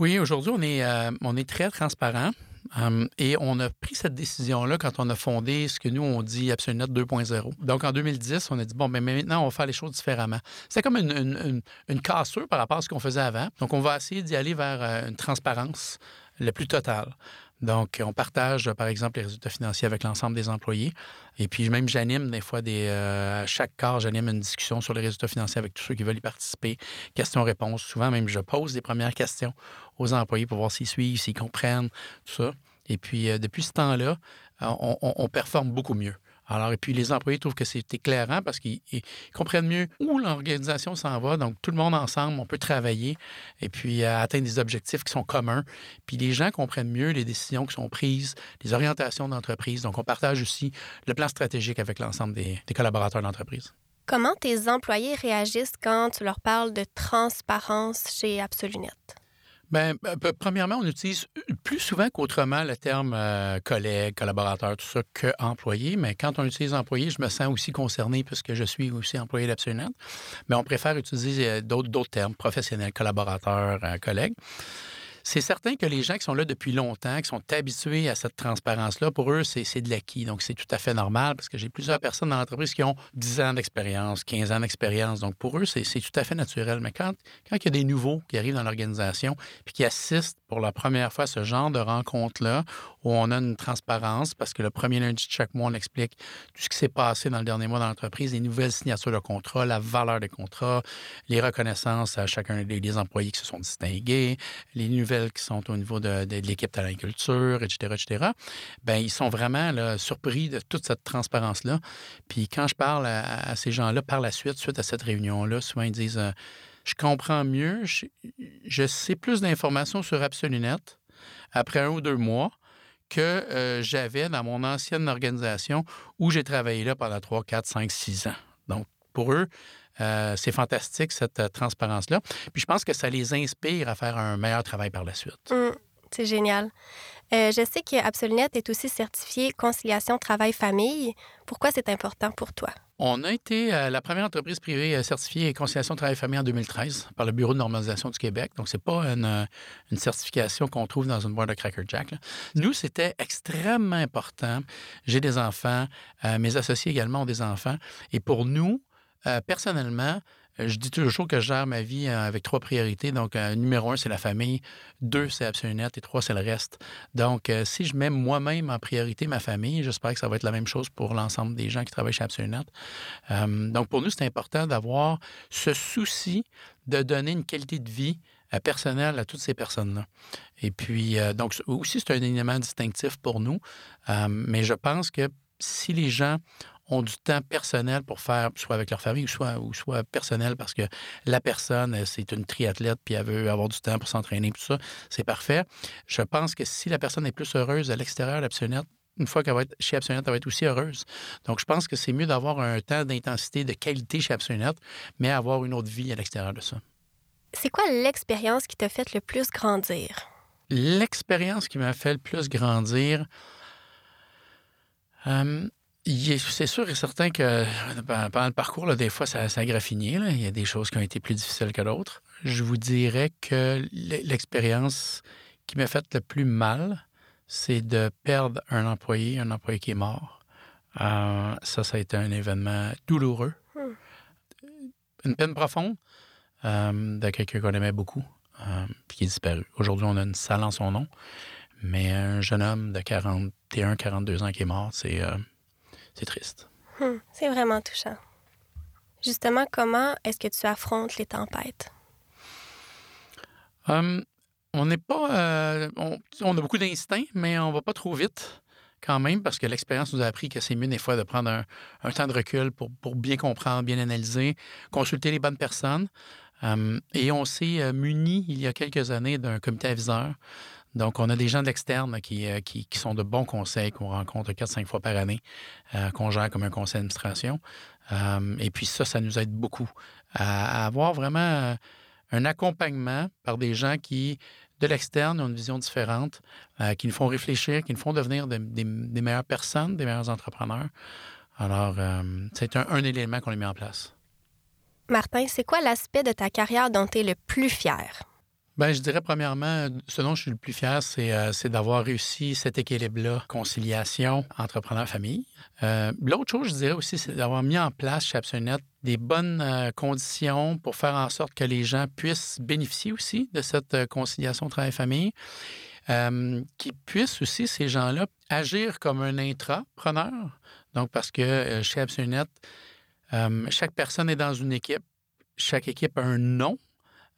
Oui, 0.00 0.18
aujourd'hui, 0.18 0.52
on 0.54 0.62
est, 0.62 0.82
on 1.22 1.36
est 1.36 1.48
très 1.48 1.70
transparent. 1.70 2.30
Hum, 2.76 3.08
et 3.16 3.36
on 3.40 3.58
a 3.60 3.70
pris 3.70 3.94
cette 3.94 4.14
décision-là 4.14 4.76
quand 4.78 4.98
on 4.98 5.08
a 5.08 5.14
fondé 5.14 5.68
ce 5.68 5.80
que 5.80 5.88
nous, 5.88 6.02
on 6.02 6.22
dit 6.22 6.52
Absolument 6.52 6.84
2.0. 6.84 7.52
Donc, 7.60 7.84
en 7.84 7.92
2010, 7.92 8.50
on 8.50 8.58
a 8.58 8.64
dit, 8.64 8.74
bon, 8.74 8.88
mais 8.88 9.00
maintenant, 9.00 9.42
on 9.42 9.44
va 9.46 9.50
faire 9.50 9.66
les 9.66 9.72
choses 9.72 9.92
différemment. 9.92 10.38
C'est 10.68 10.82
comme 10.82 10.96
une, 10.96 11.62
une, 11.88 12.00
cassure 12.00 12.46
par 12.46 12.58
rapport 12.58 12.78
à 12.78 12.82
ce 12.82 12.88
qu'on 12.88 13.00
faisait 13.00 13.20
avant. 13.20 13.48
Donc, 13.58 13.72
on 13.72 13.80
va 13.80 13.96
essayer 13.96 14.22
d'y 14.22 14.36
aller 14.36 14.54
vers 14.54 14.82
euh, 14.82 15.08
une 15.08 15.16
transparence 15.16 15.98
la 16.40 16.52
plus 16.52 16.68
totale. 16.68 17.14
Donc, 17.60 18.00
on 18.04 18.12
partage, 18.12 18.70
par 18.72 18.86
exemple, 18.86 19.18
les 19.18 19.24
résultats 19.24 19.50
financiers 19.50 19.86
avec 19.86 20.04
l'ensemble 20.04 20.36
des 20.36 20.48
employés. 20.48 20.92
Et 21.38 21.48
puis, 21.48 21.68
même, 21.70 21.88
j'anime 21.88 22.30
des 22.30 22.40
fois, 22.40 22.62
des, 22.62 22.86
euh, 22.88 23.42
à 23.42 23.46
chaque 23.46 23.76
quart, 23.76 23.98
j'anime 23.98 24.28
une 24.28 24.40
discussion 24.40 24.80
sur 24.80 24.94
les 24.94 25.00
résultats 25.00 25.26
financiers 25.26 25.58
avec 25.58 25.74
tous 25.74 25.82
ceux 25.82 25.94
qui 25.94 26.04
veulent 26.04 26.18
y 26.18 26.20
participer. 26.20 26.76
Questions-réponses. 27.14 27.82
Souvent, 27.82 28.10
même, 28.10 28.28
je 28.28 28.38
pose 28.38 28.74
des 28.74 28.80
premières 28.80 29.14
questions 29.14 29.52
aux 29.98 30.12
employés 30.12 30.46
pour 30.46 30.58
voir 30.58 30.70
s'ils 30.70 30.86
suivent, 30.86 31.18
s'ils 31.18 31.34
comprennent, 31.34 31.88
tout 32.24 32.34
ça. 32.44 32.52
Et 32.88 32.96
puis, 32.96 33.28
euh, 33.28 33.38
depuis 33.38 33.64
ce 33.64 33.72
temps-là, 33.72 34.18
on 34.60 35.28
performe 35.28 35.70
beaucoup 35.70 35.94
mieux. 35.94 36.14
Alors, 36.48 36.72
et 36.72 36.78
puis 36.78 36.94
les 36.94 37.12
employés 37.12 37.38
trouvent 37.38 37.54
que 37.54 37.66
c'est 37.66 37.92
éclairant 37.92 38.40
parce 38.42 38.58
qu'ils 38.58 38.80
comprennent 39.34 39.68
mieux 39.68 39.86
où 40.00 40.18
l'organisation 40.18 40.94
s'en 40.94 41.20
va. 41.20 41.36
Donc, 41.36 41.54
tout 41.60 41.70
le 41.70 41.76
monde 41.76 41.94
ensemble, 41.94 42.40
on 42.40 42.46
peut 42.46 42.58
travailler 42.58 43.16
et 43.60 43.68
puis 43.68 44.02
euh, 44.02 44.18
atteindre 44.20 44.44
des 44.44 44.58
objectifs 44.58 45.04
qui 45.04 45.12
sont 45.12 45.24
communs. 45.24 45.64
Puis 46.06 46.16
les 46.16 46.32
gens 46.32 46.50
comprennent 46.50 46.90
mieux 46.90 47.10
les 47.10 47.24
décisions 47.24 47.66
qui 47.66 47.74
sont 47.74 47.88
prises, 47.90 48.34
les 48.64 48.72
orientations 48.72 49.28
d'entreprise. 49.28 49.82
Donc, 49.82 49.98
on 49.98 50.04
partage 50.04 50.40
aussi 50.40 50.72
le 51.06 51.14
plan 51.14 51.28
stratégique 51.28 51.78
avec 51.78 51.98
l'ensemble 51.98 52.32
des, 52.32 52.60
collaborateurs 52.74 53.20
de 53.20 53.26
l'entreprise. 53.26 53.74
Comment 54.06 54.34
tes 54.40 54.70
employés 54.70 55.14
réagissent 55.16 55.76
quand 55.82 56.10
tu 56.10 56.24
leur 56.24 56.40
parles 56.40 56.72
de 56.72 56.84
transparence 56.94 58.04
chez 58.10 58.40
Absolunet? 58.40 58.88
Bien, 59.70 59.94
euh, 60.06 60.32
premièrement, 60.38 60.76
on 60.76 60.86
utilise 60.86 61.26
plus 61.62 61.78
souvent 61.78 62.08
qu'autrement 62.08 62.64
le 62.64 62.74
terme 62.76 63.12
euh, 63.14 63.60
collègue, 63.60 64.14
collaborateur, 64.14 64.76
tout 64.78 64.86
ça, 64.86 65.02
que 65.12 65.32
employé. 65.38 65.96
Mais 65.96 66.14
quand 66.14 66.38
on 66.38 66.44
utilise 66.44 66.72
employé, 66.72 67.10
je 67.10 67.20
me 67.20 67.28
sens 67.28 67.52
aussi 67.52 67.70
concerné 67.70 68.24
puisque 68.24 68.54
je 68.54 68.64
suis 68.64 68.90
aussi 68.90 69.18
employé 69.18 69.46
d'Absolument. 69.46 69.90
Mais 70.48 70.56
on 70.56 70.64
préfère 70.64 70.96
utiliser 70.96 71.48
euh, 71.48 71.60
d'autres 71.60 72.10
termes, 72.10 72.34
professionnel, 72.34 72.92
collaborateur, 72.92 73.78
collègue. 74.00 74.32
C'est 75.30 75.42
certain 75.42 75.76
que 75.76 75.84
les 75.84 76.02
gens 76.02 76.14
qui 76.14 76.24
sont 76.24 76.32
là 76.32 76.46
depuis 76.46 76.72
longtemps, 76.72 77.20
qui 77.20 77.28
sont 77.28 77.42
habitués 77.52 78.08
à 78.08 78.14
cette 78.14 78.34
transparence-là, 78.34 79.10
pour 79.10 79.30
eux, 79.30 79.44
c'est 79.44 79.82
de 79.82 79.90
l'acquis. 79.90 80.24
Donc, 80.24 80.40
c'est 80.40 80.54
tout 80.54 80.64
à 80.70 80.78
fait 80.78 80.94
normal 80.94 81.36
parce 81.36 81.50
que 81.50 81.58
j'ai 81.58 81.68
plusieurs 81.68 82.00
personnes 82.00 82.30
dans 82.30 82.38
l'entreprise 82.38 82.72
qui 82.72 82.82
ont 82.82 82.96
10 83.12 83.40
ans 83.42 83.52
d'expérience, 83.52 84.24
15 84.24 84.52
ans 84.52 84.60
d'expérience. 84.60 85.20
Donc, 85.20 85.34
pour 85.34 85.58
eux, 85.58 85.66
c'est 85.66 85.82
tout 85.82 86.18
à 86.18 86.24
fait 86.24 86.34
naturel. 86.34 86.80
Mais 86.80 86.92
quand, 86.92 87.12
quand 87.50 87.56
il 87.56 87.64
y 87.66 87.68
a 87.68 87.70
des 87.72 87.84
nouveaux 87.84 88.22
qui 88.26 88.38
arrivent 88.38 88.54
dans 88.54 88.62
l'organisation 88.62 89.36
puis 89.66 89.74
qui 89.74 89.84
assistent 89.84 90.38
pour 90.48 90.60
la 90.60 90.72
première 90.72 91.12
fois 91.12 91.24
à 91.24 91.26
ce 91.26 91.44
genre 91.44 91.70
de 91.70 91.78
rencontre-là, 91.78 92.64
où 93.04 93.12
on 93.12 93.30
a 93.30 93.36
une 93.36 93.56
transparence, 93.56 94.34
parce 94.34 94.54
que 94.54 94.62
le 94.62 94.70
premier 94.70 94.98
lundi 94.98 95.26
de 95.26 95.30
chaque 95.30 95.52
mois, 95.54 95.70
on 95.70 95.74
explique 95.74 96.16
tout 96.54 96.62
ce 96.62 96.70
qui 96.70 96.76
s'est 96.78 96.88
passé 96.88 97.28
dans 97.28 97.38
le 97.38 97.44
dernier 97.44 97.66
mois 97.66 97.78
dans 97.78 97.86
l'entreprise, 97.86 98.32
les 98.32 98.40
nouvelles 98.40 98.72
signatures 98.72 99.12
de 99.12 99.18
contrats, 99.18 99.66
la 99.66 99.78
valeur 99.78 100.20
des 100.20 100.28
contrats, 100.28 100.82
les 101.28 101.42
reconnaissances 101.42 102.16
à 102.16 102.26
chacun 102.26 102.64
des, 102.64 102.96
employés 102.96 103.30
qui 103.30 103.40
se 103.40 103.46
sont 103.46 103.58
distingués, 103.58 104.38
les 104.74 104.88
nouvelles 104.88 105.17
qui 105.34 105.42
sont 105.42 105.70
au 105.70 105.76
niveau 105.76 106.00
de, 106.00 106.26
l'équipe 106.30 106.74
de 106.76 106.92
culture, 106.94 107.62
etc., 107.62 107.94
etc., 107.94 108.30
bien, 108.84 108.96
ils 108.96 109.10
sont 109.10 109.28
vraiment 109.28 109.72
surpris 109.98 110.48
de 110.48 110.60
toute 110.60 110.86
cette 110.86 111.04
transparence-là. 111.04 111.80
Puis 112.28 112.48
quand 112.48 112.68
je 112.68 112.74
parle 112.74 113.06
à, 113.06 113.54
ces 113.56 113.72
gens-là 113.72 114.02
par 114.02 114.20
la 114.20 114.30
suite, 114.30 114.58
suite 114.58 114.78
à 114.78 114.82
cette 114.82 115.02
réunion-là, 115.02 115.60
souvent 115.60 115.82
ils 115.82 115.92
disent 115.92 116.18
euh, 116.18 116.30
Je 116.84 116.94
comprends 116.94 117.44
mieux, 117.44 117.82
je, 117.84 118.86
sais 118.86 119.16
plus 119.16 119.40
d'informations 119.40 120.02
sur 120.02 120.22
AbsoluNet 120.22 120.76
après 121.52 121.80
un 121.80 121.88
ou 121.88 122.00
deux 122.00 122.16
mois 122.16 122.50
que 123.08 123.20
euh, 123.20 123.82
j'avais 123.82 124.28
dans 124.28 124.44
mon 124.44 124.64
ancienne 124.64 125.08
organisation 125.08 125.84
où 126.18 126.30
j'ai 126.30 126.44
travaillé 126.44 126.84
là 126.84 126.94
pendant 126.94 127.20
3, 127.20 127.42
4, 127.44 127.66
5, 127.66 127.90
6 127.90 128.26
ans. 128.26 128.34
Donc, 128.68 128.86
pour 129.14 129.32
eux, 129.32 129.48
euh, 130.00 130.34
c'est 130.36 130.52
fantastique, 130.52 131.12
cette 131.12 131.52
transparence-là. 131.52 132.20
Puis 132.52 132.60
je 132.60 132.66
pense 132.66 132.84
que 132.84 132.92
ça 132.92 133.10
les 133.10 133.34
inspire 133.34 133.88
à 133.88 133.94
faire 133.94 134.16
un 134.18 134.36
meilleur 134.36 134.62
travail 134.62 134.90
par 134.90 135.04
la 135.04 135.14
suite. 135.14 135.50
Mmh, 135.50 135.70
c'est 136.10 136.26
génial. 136.26 136.70
Euh, 137.34 137.52
je 137.52 137.62
sais 137.70 137.82
que 137.82 137.96
Absolunet 138.02 138.48
est 138.54 138.70
aussi 138.70 138.88
certifié 138.88 139.52
conciliation 139.52 140.16
travail-famille. 140.16 141.14
Pourquoi 141.44 141.70
c'est 141.70 141.90
important 141.90 142.30
pour 142.30 142.54
toi? 142.54 142.70
On 142.98 143.22
a 143.22 143.32
été 143.32 143.72
euh, 143.72 143.90
la 143.90 144.00
première 144.00 144.24
entreprise 144.24 144.58
privée 144.58 144.96
euh, 144.96 145.02
certifiée 145.02 145.52
conciliation 145.52 145.94
travail-famille 145.94 146.38
en 146.38 146.42
2013 146.42 147.10
par 147.16 147.26
le 147.26 147.32
Bureau 147.32 147.52
de 147.52 147.58
normalisation 147.58 148.08
du 148.08 148.18
Québec. 148.18 148.52
Donc, 148.56 148.68
ce 148.68 148.76
n'est 148.76 148.80
pas 148.80 149.04
une, 149.04 149.46
certification 149.96 150.68
qu'on 150.68 150.86
trouve 150.86 151.06
dans 151.06 151.20
une 151.20 151.34
boîte 151.34 151.50
de 151.50 151.54
Cracker 151.54 151.82
Jack. 151.86 152.14
Nous, 152.54 152.72
c'était 152.72 153.14
extrêmement 153.18 153.96
important. 153.96 154.60
J'ai 155.04 155.20
des 155.20 155.36
enfants, 155.36 155.86
mes 156.38 156.56
associés 156.56 156.90
également 156.90 157.22
ont 157.22 157.26
des 157.26 157.42
enfants. 157.42 157.76
Et 158.12 158.20
pour 158.20 158.46
nous, 158.46 158.82
personnellement, 159.46 160.20
je 160.58 160.76
dis 160.76 160.90
toujours 160.90 161.28
que 161.28 161.38
je 161.38 161.46
gère 161.46 161.66
ma 161.66 161.82
vie 161.82 162.08
euh, 162.08 162.26
avec 162.26 162.42
trois 162.42 162.58
priorités. 162.58 163.12
Donc, 163.12 163.36
euh, 163.36 163.54
numéro 163.54 163.92
un, 163.92 163.96
c'est 163.96 164.08
la 164.08 164.18
famille. 164.18 164.60
Deux, 165.00 165.28
c'est 165.28 165.44
Absolunet. 165.44 165.88
Et 165.96 166.00
trois, 166.00 166.20
c'est 166.20 166.34
le 166.34 166.40
reste. 166.40 166.78
Donc, 167.14 167.48
euh, 167.48 167.64
si 167.64 167.84
je 167.84 167.94
mets 167.94 168.10
moi-même 168.10 168.70
en 168.70 168.78
priorité 168.78 169.26
ma 169.26 169.38
famille, 169.38 169.84
j'espère 169.84 170.14
que 170.14 170.18
ça 170.18 170.28
va 170.28 170.36
être 170.36 170.42
la 170.42 170.50
même 170.50 170.66
chose 170.66 170.88
pour 170.88 171.14
l'ensemble 171.14 171.54
des 171.54 171.70
gens 171.70 171.84
qui 171.84 171.92
travaillent 171.92 172.12
chez 172.12 172.24
Absolunet. 172.24 172.58
donc, 173.30 173.88
pour 173.88 174.02
nous, 174.02 174.10
c'est 174.10 174.24
important 174.24 174.66
d'avoir 174.66 175.18
ce 175.50 175.74
souci 175.74 176.44
de 176.86 177.02
donner 177.02 177.32
une 177.32 177.44
qualité 177.44 177.78
de 177.78 177.90
vie 177.90 178.18
personnelle 178.64 179.18
à 179.18 179.24
toutes 179.24 179.40
ces 179.40 179.54
personnes-là. 179.54 180.06
Et 180.62 180.70
puis, 180.70 181.16
donc, 181.34 181.54
aussi, 181.66 182.00
c'est 182.00 182.12
un 182.12 182.22
élément 182.22 182.58
distinctif 182.58 183.16
pour 183.18 183.40
nous. 183.40 183.60
mais 184.28 184.64
je 184.64 184.74
pense 184.74 185.10
que 185.10 185.28
si 185.60 185.92
les 185.92 186.08
gens 186.08 186.38
ont 186.88 187.02
du 187.02 187.16
temps 187.18 187.40
personnel 187.40 188.02
pour 188.02 188.20
faire, 188.20 188.50
soit 188.56 188.74
avec 188.74 188.90
leur 188.90 189.00
famille, 189.00 189.24
ou 189.24 189.28
soit, 189.28 189.58
ou 189.58 189.74
soit 189.74 190.04
personnel 190.04 190.56
parce 190.56 190.74
que 190.74 190.82
la 191.26 191.40
personne, 191.40 191.94
euh, 191.94 192.04
c'est 192.04 192.32
une 192.32 192.44
triathlète, 192.44 192.98
puis 193.04 193.14
elle 193.14 193.26
veut 193.26 193.50
avoir 193.50 193.68
du 193.68 193.80
temps 193.80 193.98
pour 193.98 194.08
s'entraîner, 194.08 194.50
tout 194.50 194.60
ça, 194.60 194.78
c'est 195.10 195.24
parfait. 195.24 195.64
Je 196.06 196.22
pense 196.22 196.54
que 196.54 196.64
si 196.64 196.88
la 196.88 196.98
personne 196.98 197.26
est 197.26 197.32
plus 197.32 197.54
heureuse 197.54 197.90
à 197.90 197.96
l'extérieur 197.96 198.40
d'Absonette, 198.40 198.86
une 199.18 199.26
fois 199.26 199.42
qu'elle 199.42 199.54
va 199.54 199.62
être 199.62 199.74
chez 199.80 199.96
Absolunet, 199.96 200.22
elle 200.24 200.30
va 200.30 200.36
être 200.36 200.46
aussi 200.46 200.64
heureuse. 200.64 201.04
Donc, 201.44 201.58
je 201.58 201.64
pense 201.64 201.88
que 201.88 201.96
c'est 201.96 202.12
mieux 202.12 202.26
d'avoir 202.26 202.60
un 202.60 202.80
temps 202.80 203.04
d'intensité, 203.04 203.64
de 203.64 203.72
qualité 203.72 204.20
chez 204.20 204.32
Absolunet, 204.32 204.70
mais 205.18 205.30
avoir 205.30 205.64
une 205.64 205.74
autre 205.74 205.90
vie 205.90 206.12
à 206.12 206.14
l'extérieur 206.14 206.54
de 206.54 206.60
ça. 206.60 206.80
C'est 207.52 207.70
quoi 207.70 207.84
l'expérience 207.90 208.66
qui 208.66 208.76
t'a 208.76 208.88
fait 208.88 209.12
le 209.14 209.20
plus 209.20 209.50
grandir? 209.50 210.28
L'expérience 210.70 211.66
qui 211.66 211.78
m'a 211.78 211.94
fait 211.94 212.12
le 212.12 212.18
plus 212.18 212.48
grandir, 212.48 213.26
euh, 215.26 215.68
c'est 216.38 216.66
sûr 216.66 216.88
et 216.88 216.94
certain 216.94 217.30
que 217.30 217.64
pendant 218.06 218.46
le 218.46 218.52
parcours, 218.52 218.94
des 218.96 219.10
fois, 219.10 219.26
ça, 219.26 219.48
ça 219.48 219.60
a 219.60 219.64
graffiné. 219.64 220.12
Il 220.30 220.40
y 220.40 220.46
a 220.46 220.50
des 220.50 220.64
choses 220.64 220.90
qui 220.90 220.96
ont 220.96 221.02
été 221.02 221.20
plus 221.20 221.34
difficiles 221.34 221.72
que 221.72 221.82
d'autres. 221.82 222.22
Je 222.44 222.62
vous 222.62 222.76
dirais 222.76 223.30
que 223.40 223.84
l'expérience 223.92 225.22
qui 225.66 225.76
m'a 225.76 225.86
fait 225.86 226.06
le 226.14 226.20
plus 226.20 226.44
mal, 226.44 227.04
c'est 227.46 227.82
de 227.82 228.10
perdre 228.22 228.60
un 228.70 228.86
employé, 228.86 229.38
un 229.38 229.50
employé 229.50 229.78
qui 229.78 229.90
est 229.90 229.94
mort. 229.94 230.40
Euh, 231.00 231.54
ça, 231.62 231.84
ça 231.84 231.96
a 231.96 232.00
été 232.00 232.16
un 232.16 232.30
événement 232.30 232.90
douloureux. 233.06 233.54
Hmm. 233.74 233.94
Une 235.24 235.36
peine 235.36 235.54
profonde 235.54 235.96
euh, 236.64 237.18
de 237.18 237.30
quelqu'un 237.30 237.60
qu'on 237.60 237.72
aimait 237.72 237.92
beaucoup, 237.92 238.24
euh, 238.66 238.86
puis 239.06 239.18
qui 239.18 239.24
est 239.24 239.28
disparu. 239.28 239.66
Aujourd'hui, 239.76 240.06
on 240.08 240.16
a 240.16 240.22
une 240.22 240.34
salle 240.34 240.64
en 240.64 240.70
son 240.70 240.90
nom, 240.90 241.06
mais 241.82 242.12
un 242.12 242.40
jeune 242.40 242.62
homme 242.62 242.92
de 242.92 243.00
41, 243.00 243.96
42 243.96 244.42
ans 244.42 244.52
qui 244.52 244.62
est 244.62 244.66
mort, 244.66 244.88
c'est 244.92 245.20
c'est 246.18 246.24
triste. 246.24 246.68
Hmm, 247.00 247.18
c'est 247.32 247.48
vraiment 247.48 247.80
touchant. 247.80 248.16
Justement, 249.22 249.66
comment 249.70 250.14
est-ce 250.24 250.38
que 250.38 250.48
tu 250.48 250.66
affrontes 250.66 251.16
les 251.16 251.26
tempêtes? 251.26 251.92
Hum, 253.86 254.24
on 254.74 254.86
n'est 254.86 254.98
pas. 254.98 255.30
Euh, 255.32 255.90
on, 255.96 256.56
a 256.56 256.60
beaucoup 256.60 256.78
d'instinct, 256.78 257.24
mais 257.34 257.58
on 257.58 257.72
va 257.72 257.82
pas 257.82 257.92
trop 257.92 258.14
vite 258.14 258.62
quand 259.00 259.20
même, 259.20 259.42
parce 259.42 259.58
que 259.58 259.66
l'expérience 259.66 260.12
nous 260.12 260.22
a 260.22 260.26
appris 260.26 260.48
que 260.48 260.58
c'est 260.58 260.74
mieux 260.74 260.88
des 260.88 260.98
fois 260.98 261.16
de 261.16 261.22
prendre 261.22 261.64
un, 262.02 262.10
temps 262.10 262.26
de 262.26 262.32
recul 262.32 262.72
pour, 262.72 262.90
bien 263.14 263.36
comprendre, 263.36 263.84
bien 263.84 263.98
analyser, 263.98 264.56
consulter 264.90 265.30
les 265.30 265.38
bonnes 265.38 265.56
personnes. 265.56 266.08
Hum, 266.62 267.00
et 267.14 267.30
on 267.30 267.44
s'est 267.44 267.80
euh, 267.80 267.92
muni 267.92 268.44
il 268.48 268.58
y 268.60 268.66
a 268.66 268.72
quelques 268.72 269.12
années 269.12 269.38
d'un 269.38 269.60
comité 269.60 269.86
aviseur 269.86 270.34
donc, 270.94 271.18
on 271.18 271.28
a 271.28 271.36
des 271.36 271.48
gens 271.48 271.60
de 271.60 271.66
l'externe 271.66 272.14
euh, 272.14 272.60
qui, 272.60 272.86
qui, 272.86 272.98
sont 272.98 273.14
de 273.14 273.22
bons 273.22 273.44
conseils 273.44 273.92
qu'on 273.92 274.08
rencontre 274.08 274.52
4-5 274.52 274.86
fois 274.86 275.00
par 275.00 275.16
année, 275.16 275.40
euh, 275.94 276.10
qu'on 276.10 276.30
gère 276.30 276.50
comme 276.50 276.62
un 276.62 276.70
conseil 276.70 276.94
d'administration. 276.94 277.60
Euh, 278.12 278.56
et 278.58 278.70
puis 278.70 278.86
ça, 278.86 279.04
ça 279.04 279.20
nous 279.20 279.38
aide 279.38 279.50
beaucoup 279.50 279.88
à, 280.32 280.86
avoir 280.86 281.12
vraiment 281.12 281.76
un 282.32 282.44
accompagnement 282.44 283.28
par 283.42 283.58
des 283.58 283.74
gens 283.74 283.96
qui, 283.98 284.38
de 284.80 284.86
l'externe, 284.86 285.40
ont 285.40 285.48
une 285.48 285.54
vision 285.54 285.78
différente, 285.78 286.40
qui 286.98 287.06
nous 287.06 287.12
font 287.12 287.26
réfléchir, 287.26 287.82
qui 287.82 287.92
nous 287.92 287.98
font 287.98 288.12
devenir 288.12 288.46
des, 288.46 288.58
meilleures 288.84 289.44
personnes, 289.44 289.96
des 289.96 290.04
meilleurs 290.04 290.28
entrepreneurs. 290.28 290.88
Alors, 291.56 291.96
c'est 292.52 292.76
un, 292.76 292.86
un 292.88 293.02
élément 293.02 293.40
qu'on 293.40 293.52
a 293.52 293.56
mis 293.56 293.64
en 293.64 293.74
place. 293.74 294.14
Martin, 295.10 295.46
c'est 295.48 295.64
quoi 295.64 295.80
l'aspect 295.80 296.22
de 296.22 296.32
ta 296.32 296.50
carrière 296.50 296.90
dont 296.90 297.06
tu 297.06 297.18
es 297.18 297.22
le 297.22 297.34
plus 297.46 297.70
fier? 297.70 298.22
Bien, 298.78 298.92
je 298.92 299.00
dirais 299.00 299.20
premièrement, 299.20 299.88
ce 300.06 300.22
dont 300.22 300.36
je 300.36 300.42
suis 300.42 300.50
le 300.52 300.56
plus 300.56 300.72
fier, 300.72 301.02
c'est, 301.02 301.32
euh, 301.32 301.50
d'avoir 301.64 302.04
réussi 302.04 302.54
cet 302.54 302.78
équilibre-là, 302.78 303.42
conciliation, 303.48 304.44
entrepreneur-famille. 304.56 305.44
Euh, 305.82 306.12
l'autre 306.22 306.52
chose, 306.52 306.68
je 306.68 306.74
dirais 306.74 306.92
aussi, 306.92 307.18
c'est 307.18 307.34
d'avoir 307.34 307.64
mis 307.64 307.76
en 307.76 307.90
place 307.90 308.24
chez 308.24 308.38
Absolunet 308.38 308.76
des 309.02 309.16
bonnes 309.16 309.60
euh, 309.60 309.90
conditions 309.90 310.78
pour 310.78 310.94
faire 310.94 311.16
en 311.16 311.28
sorte 311.28 311.54
que 311.54 311.64
les 311.64 311.82
gens 311.82 312.06
puissent 312.14 312.60
bénéficier 312.60 313.10
aussi 313.10 313.50
de 313.52 313.62
cette 313.62 314.06
conciliation 314.06 314.68
travail-famille. 314.68 315.32
qui 316.78 316.92
puissent 317.04 317.42
aussi, 317.42 317.66
ces 317.66 317.88
gens-là, 317.88 318.26
agir 318.48 319.00
comme 319.00 319.22
un 319.22 319.38
intrapreneur. 319.38 320.60
Donc, 320.94 321.10
parce 321.10 321.32
que 321.32 321.80
chez 321.82 322.00
Absolunet, 322.00 322.44
chaque 323.70 323.92
personne 323.92 324.30
est 324.30 324.36
dans 324.36 324.54
une 324.54 324.72
équipe. 324.72 325.02
Chaque 325.56 325.88
équipe 325.88 326.16
a 326.16 326.22
un 326.22 326.38
nom 326.38 326.78
euh, 326.78 326.87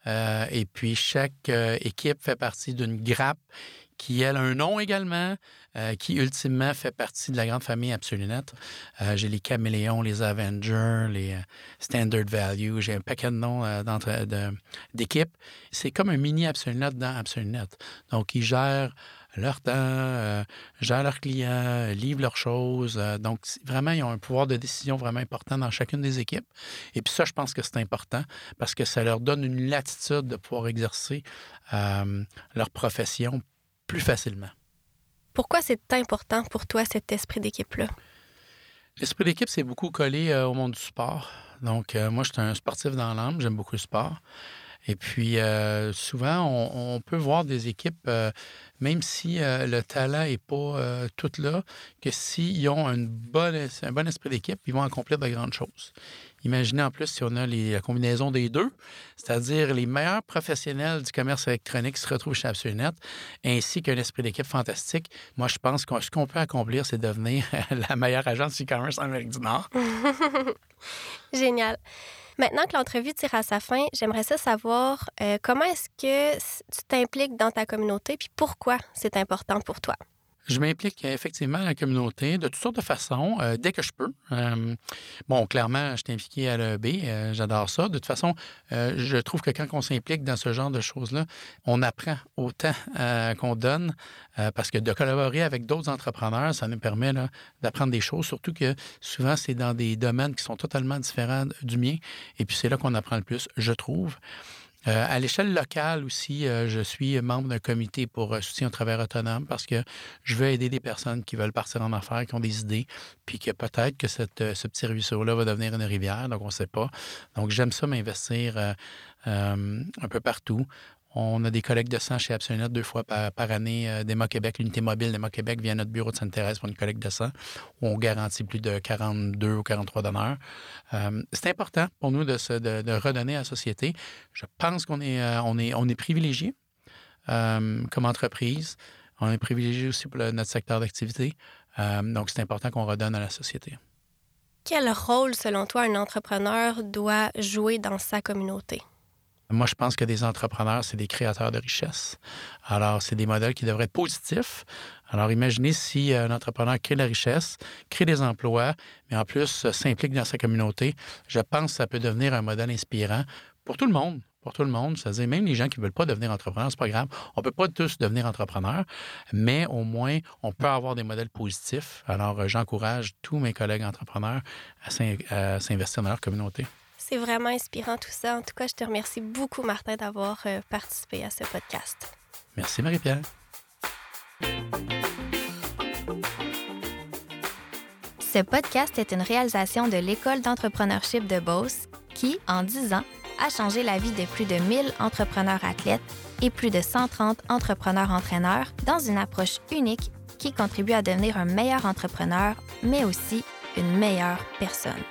et 0.07 0.67
puis, 0.67 0.95
chaque 0.95 1.49
euh, 1.49 1.77
équipe 1.81 2.23
fait 2.23 2.37
partie 2.37 2.75
d'une 2.75 3.03
grappe 3.03 3.39
qui, 4.01 4.25
a 4.25 4.35
un 4.35 4.55
nom 4.55 4.81
également, 4.81 5.37
euh, 5.77 5.95
qui 5.95 6.15
ultimement 6.15 6.73
fait 6.73 6.91
partie 6.91 7.31
de 7.31 7.37
la 7.37 7.47
grande 7.47 7.63
famille 7.63 7.93
Absolunet. 7.93 8.43
j'ai 9.15 9.29
les 9.29 9.41
Caméléons, 9.41 10.01
les 10.03 10.23
Avengers, 10.23 11.07
les 11.11 11.37
Standard 11.79 12.25
Value, 12.27 12.81
j'ai 12.81 12.95
un 12.95 13.01
paquet 13.01 13.31
de 13.31 13.37
noms 13.37 13.63
d'équipes. 14.95 15.37
C'est 15.71 15.91
comme 15.91 16.09
un 16.09 16.17
mini 16.17 16.47
Absolunet 16.47 16.91
dans 16.91 17.15
Absolunet. 17.17 17.69
Donc, 18.11 18.35
ils 18.35 18.43
gèrent 18.43 18.95
leur 19.37 19.61
temps, 19.61 19.73
euh, 19.75 20.45
gèrent 20.81 21.03
leurs 21.03 21.21
clients, 21.21 21.93
livrent 21.95 22.23
leurs 22.23 22.37
choses. 22.37 22.99
Euh, 22.99 23.19
donc, 23.19 23.41
vraiment, 23.65 23.93
ils 23.93 24.03
ont 24.03 24.11
un 24.11 24.19
pouvoir 24.19 24.47
de 24.47 24.57
décision 24.57 24.97
vraiment 24.97 25.21
important 25.21 25.59
dans 25.59 25.71
chacune 25.71 26.01
des 26.01 26.19
équipes. 26.19 26.47
Et 26.95 27.03
puis 27.03 27.13
ça, 27.13 27.25
je 27.25 27.33
pense 27.33 27.55
que 27.55 27.63
c'est 27.63 27.77
important 27.77 28.23
parce 28.59 28.75
que 28.75 28.85
ça 28.85 29.05
leur 29.05 29.21
donne 29.21 29.45
une 29.45 29.69
latitude 29.69 30.27
de 30.27 30.37
pouvoir 30.37 30.69
exercer 30.69 31.23
euh, 31.73 32.25
leur 32.55 32.71
profession 32.71 33.43
plus 33.91 34.01
facilement. 34.01 34.51
Pourquoi 35.35 35.63
c'est 35.63 35.93
important 35.93 36.45
pour 36.45 36.65
toi 36.65 36.85
cet 36.85 37.11
esprit 37.11 37.41
d'équipe-là? 37.41 37.89
L'esprit 38.99 39.25
d'équipe, 39.25 39.49
c'est 39.49 39.65
beaucoup 39.65 39.91
collé 39.91 40.33
au 40.35 40.55
monde 40.55 40.73
du 40.73 40.81
sport. 40.81 41.29
Donc, 41.61 41.97
moi, 41.97 42.23
je 42.23 42.33
suis 42.33 42.41
un 42.41 42.55
sportif 42.55 42.93
dans 42.93 43.13
l'âme, 43.15 43.41
j'aime 43.41 43.57
beaucoup 43.57 43.75
le 43.75 43.79
sport. 43.79 44.21
Et 44.87 44.97
puis, 44.97 45.37
souvent, 45.93 46.71
on, 46.75 47.01
peut 47.01 47.17
voir 47.17 47.45
des 47.45 47.69
équipes, 47.69 48.11
même 48.81 49.03
si 49.03 49.39
le 49.39 49.81
talent 49.83 50.25
n'est 50.25 50.39
pas 50.39 51.07
tout 51.17 51.31
là, 51.39 51.63
que 52.01 52.11
s'ils 52.11 52.69
ont 52.69 52.89
un 52.89 52.97
bon 52.99 54.07
esprit 54.07 54.31
d'équipe, 54.31 54.61
ils 54.67 54.75
vont 54.75 54.83
accomplir 54.83 55.19
de 55.19 55.29
grandes 55.29 55.53
choses. 55.53 55.93
Imaginez 56.45 56.83
en 56.83 56.91
plus 56.91 57.07
si 57.07 57.23
on 57.23 57.37
a 57.37 57.47
la 57.47 57.81
combinaison 57.81 58.31
des 58.31 58.49
deux, 58.49 58.71
c'est-à-dire 59.17 59.75
les 59.75 59.87
meilleurs 59.87 60.23
professionnels 60.23 61.03
du 61.03 61.13
commerce 61.13 61.47
électronique 61.47 61.99
se 61.99 62.09
retrouvent 62.09 62.35
chez 62.35 62.49
Absolunet, 62.49 62.91
ainsi 63.45 63.83
qu'un 63.83 63.97
esprit 63.97 64.23
d'équipe 64.23 64.47
fantastique. 64.47 65.11
Moi, 65.37 65.49
je 65.49 65.59
pense 65.59 65.85
que 65.85 66.01
ce 66.01 66.11
qu'on 66.11 66.27
peut 66.27 66.39
accomplir, 66.39 66.87
c'est 66.87 66.99
devenir 66.99 67.45
la 67.89 67.97
meilleure 67.97 68.27
agence 68.27 68.61
e-commerce 68.61 68.99
en 68.99 69.03
Amérique 69.03 69.31
du 69.31 69.41
Nord. 69.41 69.69
Génial. 71.33 71.77
Maintenant 72.41 72.65
que 72.65 72.75
l'entrevue 72.75 73.13
tire 73.13 73.35
à 73.35 73.43
sa 73.43 73.61
fin, 73.61 73.85
j'aimerais 73.93 74.23
savoir 74.39 75.11
euh, 75.21 75.37
comment 75.43 75.67
est-ce 75.67 75.91
que 75.91 76.39
tu 76.39 76.83
t'impliques 76.89 77.37
dans 77.37 77.51
ta 77.51 77.67
communauté, 77.67 78.17
puis 78.17 78.31
pourquoi 78.35 78.79
c'est 78.95 79.19
important 79.19 79.61
pour 79.61 79.83
toi? 79.83 79.95
Je 80.47 80.59
m'implique 80.59 81.05
effectivement 81.05 81.59
dans 81.59 81.65
la 81.65 81.75
communauté 81.75 82.39
de 82.39 82.49
toutes 82.49 82.57
sortes 82.57 82.77
de 82.77 82.81
façons, 82.81 83.37
euh, 83.41 83.57
dès 83.57 83.73
que 83.73 83.83
je 83.83 83.91
peux. 83.97 84.13
Euh, 84.33 84.75
bon, 85.29 85.47
clairement, 85.47 85.93
je 85.93 86.03
suis 86.05 86.13
impliqué 86.13 86.49
à 86.49 86.57
l'EB, 86.57 86.87
euh, 87.05 87.33
j'adore 87.35 87.69
ça. 87.71 87.89
De 87.89 87.95
toute 87.95 88.07
façon, 88.07 88.35
je 88.71 89.17
trouve 89.19 89.43
que 89.43 89.51
quand 89.51 89.67
on 89.73 89.83
s'implique 89.83 90.25
dans 90.25 90.37
ce 90.37 90.53
genre 90.53 90.71
de 90.71 90.81
choses-là, 90.81 91.27
on 91.67 91.83
apprend 91.83 92.17
autant 92.37 92.73
qu'on 93.39 93.55
donne, 93.57 93.95
parce 94.55 94.71
que 94.71 94.79
de 94.79 94.93
collaborer 94.93 95.43
avec 95.43 95.67
d'autres 95.67 95.89
entrepreneurs, 95.89 96.55
ça 96.55 96.69
nous 96.69 96.79
permet 96.79 97.13
d'apprendre 97.63 97.93
des 97.93 98.01
choses, 98.01 98.27
surtout 98.27 98.53
que 98.53 98.75
souvent, 99.01 99.37
c'est 99.37 99.55
dans 99.55 99.75
des 99.75 99.97
domaines 99.97 100.35
qui 100.35 100.43
sont 100.43 100.57
totalement 100.57 100.99
différents 100.99 101.47
du 101.63 101.79
mien, 101.79 101.97
et 102.39 102.45
puis 102.45 102.57
c'est 102.57 102.69
là 102.69 102.77
qu'on 102.77 102.95
apprend 102.95 103.17
le 103.17 103.23
plus, 103.23 103.49
je 103.57 103.73
trouve. 103.73 104.17
Euh, 104.87 105.07
à 105.09 105.19
l'échelle 105.19 105.53
locale 105.53 106.05
aussi, 106.05 106.47
euh, 106.47 106.67
je 106.67 106.81
suis 106.81 107.21
membre 107.21 107.49
d'un 107.49 107.59
comité 107.59 108.07
pour 108.07 108.33
euh, 108.33 108.41
soutien 108.41 108.69
au 108.69 108.71
travail 108.71 108.99
autonome 108.99 109.47
parce 109.47 109.67
que 109.67 109.83
je 110.23 110.35
veux 110.35 110.47
aider 110.47 110.71
des 110.71 110.81
personnes 110.81 111.23
qui 111.23 111.37
veulent 111.37 111.53
partir 111.53 111.83
en 111.83 111.93
affaires, 111.93 112.25
qui 112.25 112.35
ont 112.35 112.41
des 112.41 112.61
idées, 112.61 112.87
puis 113.27 113.39
que 113.39 113.51
peut-être 113.51 113.99
que 113.99 114.09
ce 114.09 114.25
petit 114.25 114.87
ruisseau-là 114.87 115.35
va 115.35 115.45
devenir 115.45 115.75
une 115.75 115.83
rivière, 115.83 116.31
donc 116.31 116.41
on 116.41 116.47
ne 116.47 116.51
sait 116.51 116.67
pas. 116.67 116.89
Donc 117.37 117.51
j'aime 117.51 117.73
ça 117.73 117.87
m'investir 117.87 118.75
un 119.27 120.09
peu 120.09 120.21
partout. 120.21 120.67
On 121.15 121.45
a 121.45 121.51
des 121.51 121.61
collègues 121.61 121.89
de 121.89 121.99
sang 121.99 122.19
chez 122.19 122.35
Absolunet 122.35 122.69
deux 122.69 122.85
fois 122.85 123.03
par, 123.03 123.51
année. 123.51 123.91
Euh, 123.91 124.27
Québec, 124.29 124.59
l'unité 124.59 124.81
mobile 124.81 125.11
d'Emma 125.11 125.29
Québec 125.29 125.61
vient 125.61 125.73
à 125.73 125.77
notre 125.77 125.91
bureau 125.91 126.13
de 126.13 126.17
Sainte-Thérèse 126.17 126.61
pour 126.61 126.69
une 126.69 126.77
collecte 126.77 127.03
de 127.03 127.11
sang 127.11 127.31
où 127.83 127.89
on 127.89 127.99
garantit 127.99 128.45
plus 128.45 128.61
de 128.61 128.79
42 128.79 129.57
ou 129.57 129.63
43 129.65 130.03
donneurs. 130.03 130.37
Euh, 130.95 131.23
c'est 131.33 131.49
important 131.49 131.89
pour 131.99 132.13
nous 132.13 132.25
de, 132.25 132.99
redonner 133.01 133.35
à 133.35 133.41
la 133.41 133.45
société. 133.45 133.93
Je 134.33 134.47
pense 134.59 134.87
qu'on 134.87 135.01
est, 135.01 135.21
euh, 135.21 135.95
privilégié 135.97 136.55
comme 137.27 138.07
entreprise. 138.07 138.77
On 139.21 139.31
est 139.31 139.39
privilégié 139.39 139.89
aussi 139.89 140.09
pour 140.09 140.19
notre 140.19 140.51
secteur 140.51 140.81
d'activité. 140.81 141.35
donc, 142.03 142.31
c'est 142.31 142.41
important 142.41 142.71
qu'on 142.71 142.87
redonne 142.87 143.15
à 143.15 143.21
la 143.21 143.31
société. 143.31 143.79
Quel 144.65 144.91
rôle, 144.91 145.35
selon 145.35 145.67
toi, 145.67 145.83
un 145.83 145.95
entrepreneur 145.95 146.83
doit 146.83 147.31
jouer 147.39 147.79
dans 147.79 147.99
sa 147.99 148.21
communauté? 148.21 148.83
Moi, 149.51 149.67
je 149.67 149.75
pense 149.75 149.97
que 149.97 150.05
des 150.05 150.23
entrepreneurs, 150.23 150.85
c'est 150.85 150.97
des 150.97 151.09
créateurs 151.09 151.51
de 151.51 151.59
richesse. 151.59 152.19
Alors, 152.65 153.03
c'est 153.03 153.17
des 153.17 153.27
modèles 153.27 153.53
qui 153.53 153.65
devraient 153.65 153.85
être 153.85 153.93
positifs. 153.93 154.65
Alors, 155.09 155.33
imaginez 155.33 155.73
si 155.73 156.15
un 156.15 156.31
entrepreneur 156.31 156.77
crée 156.81 156.95
la 156.95 157.07
richesse, 157.07 157.57
crée 157.89 158.05
des 158.05 158.23
emplois, 158.23 158.75
mais 159.11 159.17
en 159.17 159.25
plus 159.25 159.65
euh, 159.65 159.73
s'implique 159.73 160.13
dans 160.13 160.25
sa 160.25 160.39
communauté. 160.39 160.95
Je 161.27 161.41
pense 161.41 161.73
que 161.73 161.77
ça 161.79 161.89
peut 161.89 161.99
devenir 161.99 162.33
un 162.33 162.43
modèle 162.43 162.71
inspirant 162.71 163.25
pour 163.65 163.77
tout 163.77 163.87
le 163.87 163.93
monde. 163.93 164.21
Pour 164.41 164.53
tout 164.55 164.63
le 164.63 164.71
monde, 164.71 164.97
c'est-à-dire 164.97 165.29
même 165.29 165.45
les 165.45 165.55
gens 165.55 165.69
qui 165.69 165.81
ne 165.81 165.85
veulent 165.85 165.93
pas 165.93 166.07
devenir 166.07 166.31
entrepreneurs, 166.31 166.71
c'est 166.71 166.79
pas 166.79 166.89
grave. 166.89 167.09
On 167.37 167.41
ne 167.41 167.45
peut 167.45 167.51
pas 167.51 167.69
tous 167.69 167.99
devenir 167.99 168.25
entrepreneurs, 168.25 168.85
mais 169.35 169.67
au 169.67 169.85
moins, 169.85 170.19
on 170.43 170.53
peut 170.53 170.69
avoir 170.69 170.95
des 170.95 171.03
modèles 171.03 171.29
positifs. 171.29 172.05
Alors, 172.07 172.41
euh, 172.41 172.49
j'encourage 172.49 173.13
tous 173.21 173.39
mes 173.39 173.53
collègues 173.53 173.83
entrepreneurs 173.83 174.41
à 174.83 174.91
s'investir 175.61 176.03
dans 176.03 176.09
leur 176.09 176.21
communauté. 176.21 176.67
C'est 177.11 177.19
vraiment 177.19 177.49
inspirant 177.49 177.97
tout 177.97 178.13
ça. 178.13 178.37
En 178.37 178.43
tout 178.43 178.55
cas, 178.55 178.69
je 178.69 178.75
te 178.75 178.85
remercie 178.85 179.21
beaucoup, 179.21 179.63
Martin, 179.63 179.97
d'avoir 179.97 180.39
euh, 180.47 180.61
participé 180.69 181.25
à 181.25 181.31
ce 181.31 181.43
podcast. 181.43 182.17
Merci, 182.57 182.83
Marie-Pierre. 182.83 183.19
Ce 188.21 188.39
podcast 188.39 188.97
est 188.97 189.11
une 189.11 189.23
réalisation 189.23 189.89
de 189.89 189.97
l'École 189.97 190.41
d'entrepreneurship 190.41 191.27
de 191.27 191.41
Beauce 191.41 191.89
qui, 192.15 192.39
en 192.47 192.63
10 192.63 192.95
ans, 192.95 193.05
a 193.45 193.51
changé 193.51 193.83
la 193.83 193.99
vie 193.99 194.13
de 194.13 194.25
plus 194.27 194.45
de 194.45 194.55
1000 194.55 194.93
entrepreneurs 195.01 195.65
athlètes 195.65 196.01
et 196.43 196.51
plus 196.51 196.71
de 196.71 196.81
130 196.81 197.41
entrepreneurs 197.49 198.13
entraîneurs 198.13 198.73
dans 198.87 199.01
une 199.01 199.19
approche 199.19 199.59
unique 199.73 200.13
qui 200.39 200.53
contribue 200.53 200.93
à 200.93 201.03
devenir 201.03 201.39
un 201.39 201.45
meilleur 201.45 201.87
entrepreneur, 201.87 202.55
mais 202.85 203.03
aussi 203.03 203.43
une 203.77 203.99
meilleure 203.99 204.39
personne. 204.61 205.03